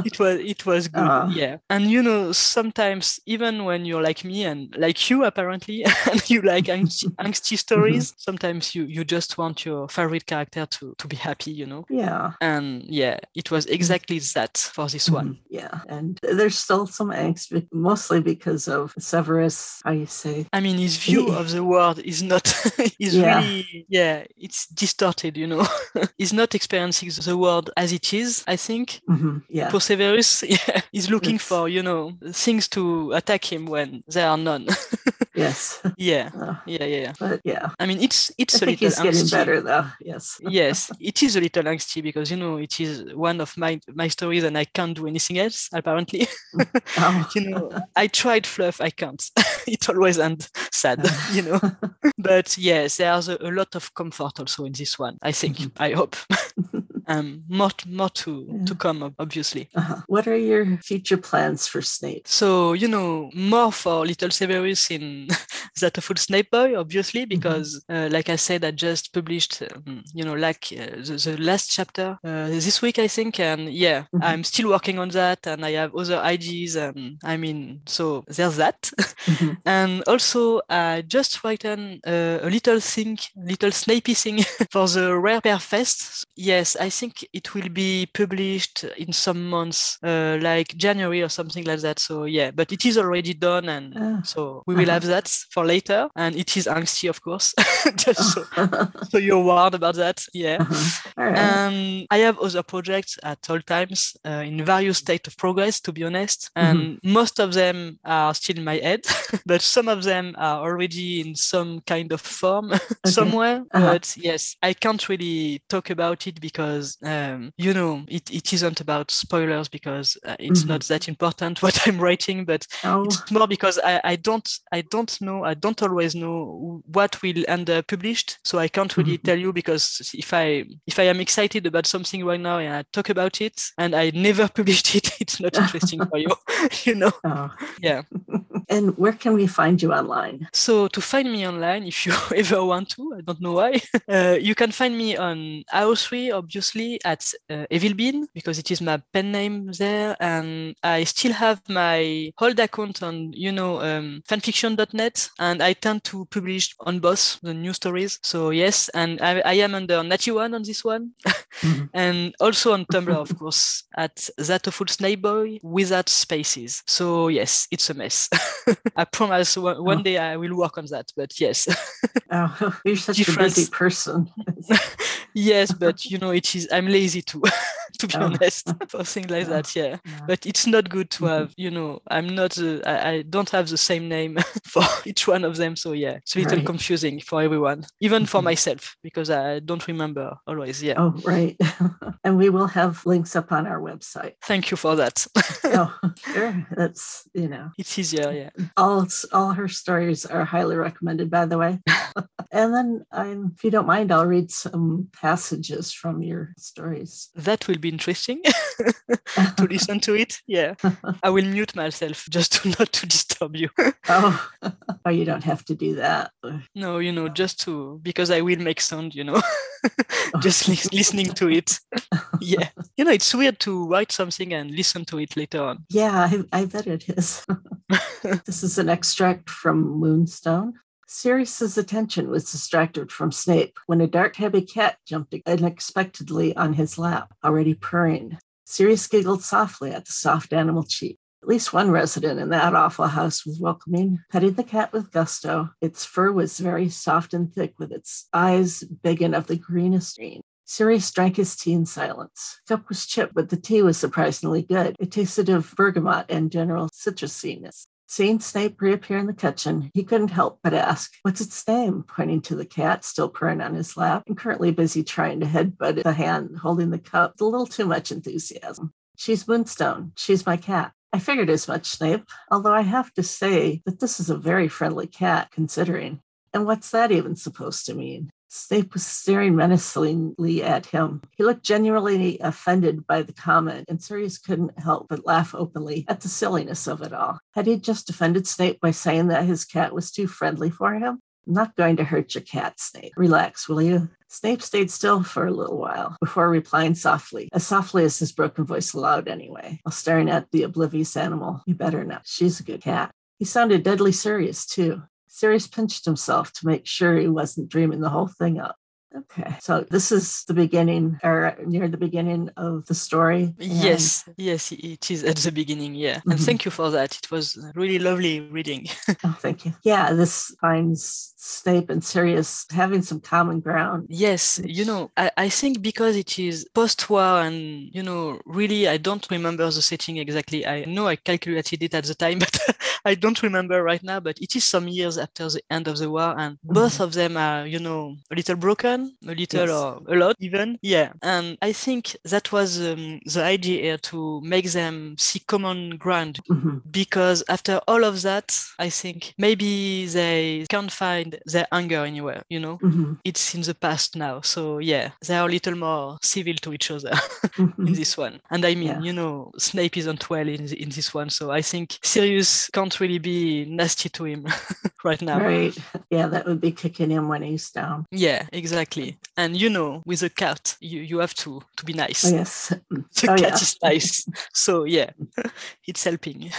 [0.04, 1.28] it was it was good Ah.
[1.34, 6.30] yeah and you know sometimes even when you're like me and like you apparently and
[6.30, 11.06] you like angsty, angsty stories sometimes you you just want your favorite character to to
[11.08, 12.32] be happy you know yeah.
[12.40, 15.38] and yeah it was exactly that for this one Mhm.
[15.50, 15.80] Yeah.
[15.88, 20.46] And there's still some angst, be- mostly because of Severus, how you say.
[20.52, 22.46] I mean, his view of the world is not,
[22.98, 23.40] is Yeah.
[23.40, 25.66] really, yeah, it's distorted, you know.
[26.18, 29.00] He's not experiencing the world as it is, I think.
[29.08, 29.42] Mhm.
[29.48, 29.70] Yeah.
[29.70, 34.28] For Severus, yeah, he's looking It's- for, you know, things to attack him when there
[34.28, 34.66] are none.
[35.34, 35.80] Yes.
[35.96, 37.12] yeah, Uh, yeah, yeah, yeah.
[37.18, 37.70] but yeah.
[37.80, 39.86] I mean, it's it's a think little he's getting better though.
[40.00, 40.38] Yes.
[40.40, 44.08] yes, it is a little angsty because you know it is one of my my
[44.08, 46.26] stories and I can't do anything else apparently.
[46.98, 47.28] Oh.
[47.34, 49.22] you know, I tried fluff, I can't.
[49.66, 51.60] it always ends sad, you know.
[52.18, 55.18] But yes, there's a, a lot of comfort also in this one.
[55.22, 55.56] I think.
[55.58, 55.72] Mhm.
[55.78, 56.16] I hope.
[57.12, 58.64] Um, more more to Yeah.
[58.68, 59.68] to come, obviously.
[59.74, 59.96] Uh-huh.
[60.06, 62.22] What are your future plans for Snape?
[62.26, 65.28] So you know more for Little Severus in
[65.80, 70.24] that Full Snape Boy, obviously, because uh, like I said, I just published, um, you
[70.24, 74.20] know, like uh, the, the last chapter uh, this week, I think, and yeah, Mhm.
[74.22, 78.56] I'm still working on that, and I have other ideas, and I mean, so there's
[78.56, 78.90] that.
[79.26, 79.56] Mhm.
[79.66, 84.38] And also, I just written uh, a little thing, little snapey thing
[84.72, 86.26] for the Rare Pair Fest.
[86.36, 91.64] Yes, I think it will be published in some months, uh, like January or something
[91.70, 91.98] like that.
[91.98, 94.20] So yeah, but it is already done, and Ah.
[94.32, 95.00] so we will Uh-huh.
[95.00, 96.00] have that for later.
[96.16, 97.48] And it is angsty, of course,
[98.04, 98.42] just so,
[99.10, 100.18] so you're warned about that.
[100.34, 100.58] Yeah.
[100.60, 101.10] Uh-huh.
[101.16, 101.38] Right.
[101.38, 103.98] And I have other projects at all times
[104.28, 106.50] uh, in various state of progress, to be honest.
[106.54, 109.00] And most of them are still in my head,
[109.50, 112.66] but some of them are already in some kind of form
[113.06, 113.58] somewhere.
[113.74, 113.92] Uh-huh.
[113.92, 118.80] But yes, I can't really talk about it because, um, you know, it, it isn't
[118.80, 120.68] about spoilers because uh, it's Mhm.
[120.68, 123.04] not that important what I'm writing, but oh.
[123.04, 127.44] it's more because I, I don't I don't know I don't always know what will
[127.48, 129.22] end up published so I can't really Mhm.
[129.24, 132.84] tell you because if I if I am excited about something right now and I
[132.92, 136.30] talk about it and I never published it it's not interesting for you
[136.84, 137.50] you know oh.
[137.80, 138.02] yeah
[138.68, 140.48] And where can we find you online?
[140.52, 144.36] so to find me online if you ever want to I don't know why uh,
[144.40, 146.71] you can find me on AO3 obviously
[147.04, 151.60] at uh, Evil Bean because it is my pen name there and I still have
[151.68, 157.38] my old account on you know um, fanfiction.net and I tend to publish on both
[157.42, 161.10] the new stories so yes and I, I am under Natty One on this one
[161.62, 161.90] Mhm.
[161.94, 167.68] and also on Tumblr of course at that awful snake boy without spaces so yes
[167.70, 168.28] it's a mess
[168.96, 170.02] I promise one, one Oh.
[170.02, 171.68] day I will work on that but yes
[172.34, 173.58] Oh, you're such Difference.
[173.58, 174.30] a busy person.
[175.34, 177.42] Yes but you know it is i'm lazy too
[177.98, 178.22] to be Oh.
[178.24, 179.50] honest for things like Oh.
[179.50, 180.20] that yeah Yeah.
[180.26, 181.28] but it's not good to Mhm.
[181.28, 185.28] have you know i'm not the, I, I don't have the same name for each
[185.28, 186.66] one of them so yeah it's a little Right.
[186.66, 188.44] confusing for everyone even for Mhm.
[188.44, 191.56] myself because i don't remember always yeah Oh, right.
[192.24, 194.34] and we will have links up on our website.
[194.42, 195.26] thank you for that
[195.64, 195.94] Oh,
[196.32, 196.66] sure.
[196.76, 201.56] That's, you know, it's easier yeah all all her stories are highly recommended, by the
[201.58, 201.78] way.
[202.50, 207.30] and then, I'm, if you don't mind, I'll read some passages from your stories.
[207.34, 208.42] that will be interesting
[209.56, 210.74] to listen to it yeah
[211.22, 213.68] i will mute myself just to not to disturb you
[214.08, 214.50] oh,
[215.04, 216.30] oh, you don't have to do that.
[216.74, 219.40] No, you know, just to because I will make sound, you know,
[220.40, 221.78] just lis- listening to it.
[222.40, 225.84] yeah, you know, it's weird to write something and listen to it later on.
[225.88, 227.44] Yeah, I, I bet it is.
[228.46, 230.74] this is an extract from Moonstone.
[231.14, 236.96] Sirius's attention was distracted from Snape when a dark heavy cat jumped unexpectedly on his
[236.96, 238.38] lap, already purring.
[238.64, 241.18] Sirius giggled softly at the soft animal cheek.
[241.42, 245.68] At least one resident in that awful house was welcoming, petting the cat with gusto.
[245.82, 250.16] Its fur was very soft and thick, with its eyes big and of the greenest
[250.16, 250.40] green.
[250.64, 252.62] Sirius drank his tea in silence.
[252.66, 254.96] The cup was chipped, but the tea was surprisingly good.
[254.98, 257.84] It tasted of bergamot and general citrusiness.
[258.12, 262.04] Seeing Snape reappear in the kitchen, he couldn't help but ask, What's its name?
[262.06, 266.02] pointing to the cat still purring on his lap and currently busy trying to headbutt
[266.02, 268.92] the hand holding the cup with a little too much enthusiasm.
[269.16, 270.12] She's Moonstone.
[270.14, 270.92] She's my cat.
[271.14, 274.68] I figured as much, Snape, although I have to say that this is a very
[274.68, 276.20] friendly cat, considering.
[276.52, 278.30] And what's that even supposed to mean?
[278.48, 281.22] Snape was staring menacingly at him.
[281.36, 286.20] He looked genuinely offended by the comment, and Sirius couldn't help but laugh openly at
[286.20, 287.38] the silliness of it all.
[287.54, 291.20] Had he just offended Snape by saying that his cat was too friendly for him?
[291.46, 293.14] I'm not going to hurt your cat, Snape.
[293.16, 294.10] Relax, will you?
[294.28, 298.64] Snape stayed still for a little while before replying softly, as softly as his broken
[298.64, 301.62] voice allowed anyway, while staring at the oblivious animal.
[301.66, 302.22] You better not.
[302.26, 303.10] She's a good cat.
[303.38, 305.02] He sounded deadly serious, too.
[305.34, 308.76] Sirius pinched himself to make sure he wasn't dreaming the whole thing up.
[309.14, 313.54] Okay, so this is the beginning or near the beginning of the story.
[313.58, 315.94] Yes, yes, it is at the beginning.
[315.94, 316.44] Yeah, and Mhm.
[316.46, 317.16] thank you for that.
[317.18, 318.86] It was really lovely reading.
[319.24, 319.72] Oh, thank you.
[319.84, 324.06] Yeah, this finds Snape and Sirius having some common ground.
[324.08, 328.96] Yes, you know, I, I think because it is post-war and you know, really, I
[328.96, 330.66] don't remember the setting exactly.
[330.66, 332.58] I know I calculated it at the time, but
[333.04, 334.20] I don't remember right now.
[334.20, 337.36] But it is some years after the end of the war, and both of them
[337.36, 339.70] are, you know, a little broken, a little Yes.
[339.70, 340.78] or a lot even.
[340.82, 345.96] Yeah, and I think that was um, the idea here to make them see common
[345.98, 346.80] ground Mhm.
[346.90, 348.48] because after all of that,
[348.78, 352.78] I think maybe they can't find their anger anywhere, you know?
[352.82, 353.18] Mhm.
[353.24, 354.40] It's in the past now.
[354.42, 357.12] So yeah, they are a little more civil to each other
[357.58, 357.96] in Mhm.
[357.96, 358.40] this one.
[358.50, 359.00] And I mean, Yeah.
[359.02, 361.30] you know, Snape isn't well in, the- in this one.
[361.30, 364.46] So I think Sirius can't really be nasty to him
[365.04, 365.38] right now.
[365.40, 365.76] Right.
[366.10, 368.06] Yeah, that would be kicking him when he's down.
[368.10, 368.91] Yeah, exactly.
[369.36, 372.24] And you know, with a cat, you, you have to, to be nice.
[372.24, 372.72] Oh, yes.
[372.90, 373.54] The Oh, cat yeah.
[373.54, 374.26] is nice.
[374.52, 375.10] So yeah,
[375.86, 376.50] it's helping.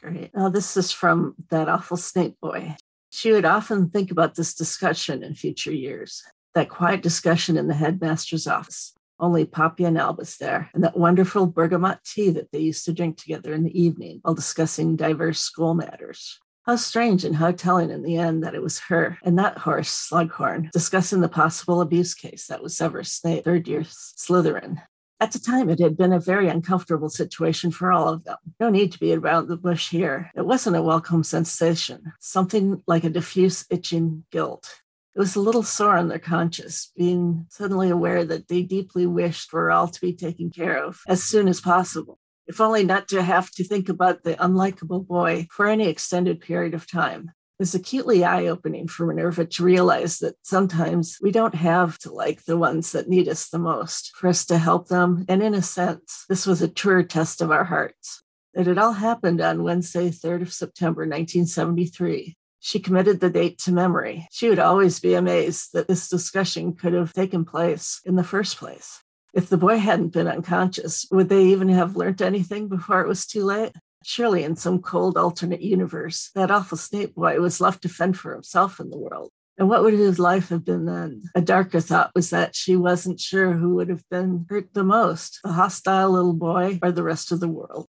[0.00, 0.30] Great.
[0.34, 2.76] Now, this is from that awful snake boy.
[3.10, 6.22] She would often think about this discussion in future years,
[6.54, 8.92] that quiet discussion in the headmaster's office.
[9.20, 13.16] Only Poppy and Albus there, and that wonderful bergamot tea that they used to drink
[13.16, 16.40] together in the evening while discussing diverse school matters.
[16.66, 20.08] How strange and how telling in the end that it was her and that horse,
[20.10, 24.80] Slughorn, discussing the possible abuse case that was Severus Snape, third year Slytherin.
[25.20, 28.38] At the time, it had been a very uncomfortable situation for all of them.
[28.58, 30.30] No need to be around the bush here.
[30.34, 34.80] It wasn't a welcome sensation, something like a diffuse itching guilt.
[35.14, 39.50] It was a little sore on their conscience, being suddenly aware that they deeply wished
[39.50, 43.22] for all to be taken care of as soon as possible, if only not to
[43.22, 47.32] have to think about the unlikable boy for any extended period of time.
[47.58, 52.12] It was acutely eye opening for Minerva to realize that sometimes we don't have to
[52.12, 55.24] like the ones that need us the most for us to help them.
[55.28, 58.24] And in a sense, this was a truer test of our hearts.
[58.54, 62.36] That It all happened on Wednesday, 3rd of September, 1973.
[62.58, 64.26] She committed the date to memory.
[64.32, 68.56] She would always be amazed that this discussion could have taken place in the first
[68.56, 69.03] place.
[69.34, 73.26] If the boy hadn't been unconscious, would they even have learnt anything before it was
[73.26, 73.72] too late?
[74.04, 78.32] Surely, in some cold alternate universe, that awful Snape boy was left to fend for
[78.32, 79.30] himself in the world.
[79.58, 81.22] And what would his life have been then?
[81.34, 85.40] A darker thought was that she wasn't sure who would have been hurt the most
[85.42, 87.86] the hostile little boy or the rest of the world.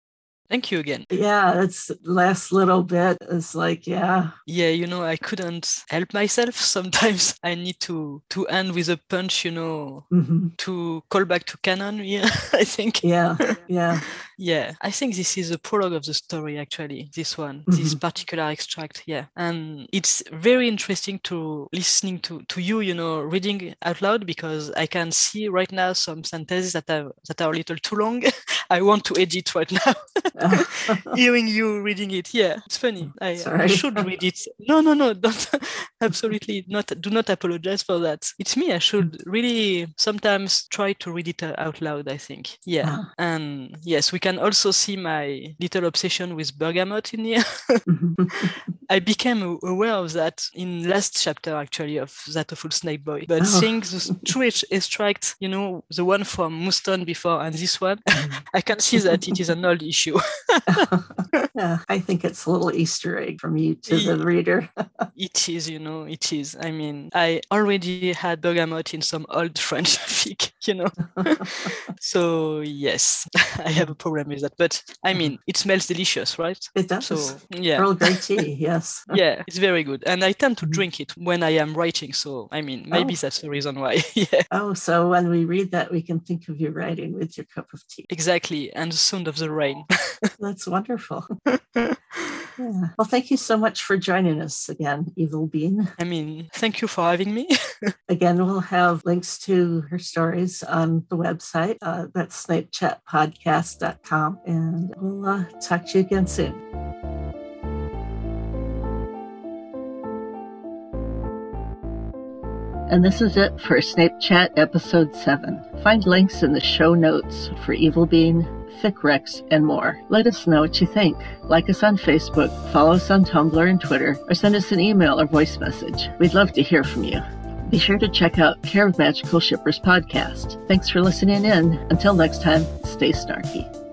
[0.51, 1.05] Thank you again.
[1.11, 6.55] Yeah, that's last little bit is like, yeah, Yeah, you know, I couldn't help myself.
[6.61, 11.45] Sometimes I need to to end with a punch, you know, mhm, to call back
[11.47, 11.99] to canon.
[12.05, 13.03] Yeah, I think.
[13.03, 13.37] yeah,
[13.69, 14.01] yeah,
[14.39, 18.01] Yeah, I think this is a prologue of the story, actually, this one, this Mhm.
[18.01, 19.03] particular extract.
[19.07, 19.27] Yeah.
[19.37, 24.71] And it's very interesting to listening to, to you, you know, reading out loud because
[24.77, 28.23] I can see right now some sentences that are, that are a little too long.
[28.75, 29.95] I want to edit right now,
[31.15, 32.35] hearing you reading it.
[32.35, 33.13] Yeah, it's funny.
[33.21, 34.39] I, I should read it.
[34.69, 35.51] No, no, no, don't.
[36.01, 36.87] Absolutely not.
[37.01, 38.27] Do not apologize for that.
[38.39, 38.73] It's me.
[38.73, 42.59] I should really sometimes try to read it uh, out loud, I think.
[42.67, 42.87] Yeah.
[42.89, 43.13] Ah.
[43.19, 47.45] And yes, we can also see my little obsession with bergamot in here.
[48.91, 53.25] I became aware of that in last chapter actually of that awful snake boy.
[53.29, 53.45] But Oh.
[53.61, 57.99] seeing the two ex- extracts, you know, the one from Moonstone before and this one,
[58.53, 60.19] I can see that it is an old issue.
[61.55, 64.69] yeah, I think it's a little Easter egg from you to the reader.
[65.17, 66.57] it is, you know, it is.
[66.61, 70.91] I mean, I already had bergamot in some old French fic, you know.
[72.01, 73.29] so yes,
[73.65, 74.55] I have a problem with that.
[74.59, 76.63] But I mean, it smells delicious, right?
[76.75, 77.07] It does.
[77.07, 77.17] So
[77.51, 77.81] yeah.
[77.81, 79.05] Earl Grey tea, yes.
[79.13, 80.03] yeah, it's very good.
[80.07, 80.73] And I tend to mm-hmm.
[80.73, 82.13] drink it when I am writing.
[82.13, 83.17] So I mean, maybe Oh.
[83.21, 84.03] that's the reason why.
[84.15, 84.43] yeah.
[84.51, 87.73] Oh, so when we read that, we can think of you writing with your cup
[87.73, 88.07] of tea.
[88.11, 88.44] Exactly.
[88.53, 89.85] And the sound of the rain.
[90.41, 91.27] That's wonderful.
[92.59, 92.89] Yeah.
[92.97, 95.91] Well, thank you so much for joining us again, Evil Bean.
[95.99, 97.49] I mean, thank you for having me.
[98.09, 101.79] Again, we'll have links to her stories on the website.
[101.83, 104.39] Uh, that's snapechatpodcast.com.
[104.47, 106.55] And we'll uh, talk to you again soon.
[112.91, 115.65] And this is it for Snape Chat Episode 7.
[115.83, 118.47] Find links in the show notes for Evil Bean,
[118.83, 120.01] Thick Rex, and more.
[120.11, 121.17] Let us know what you think.
[121.45, 125.19] Like us on Facebook, follow us on Tumblr and Twitter, or send us an email
[125.19, 126.09] or voice message.
[126.19, 127.23] We'd love to hear from you.
[127.71, 130.65] Be sure to check out Care of Magical Shippers podcast.
[130.69, 131.73] Thanks for listening in.
[131.91, 133.84] Until next time, stay snarky.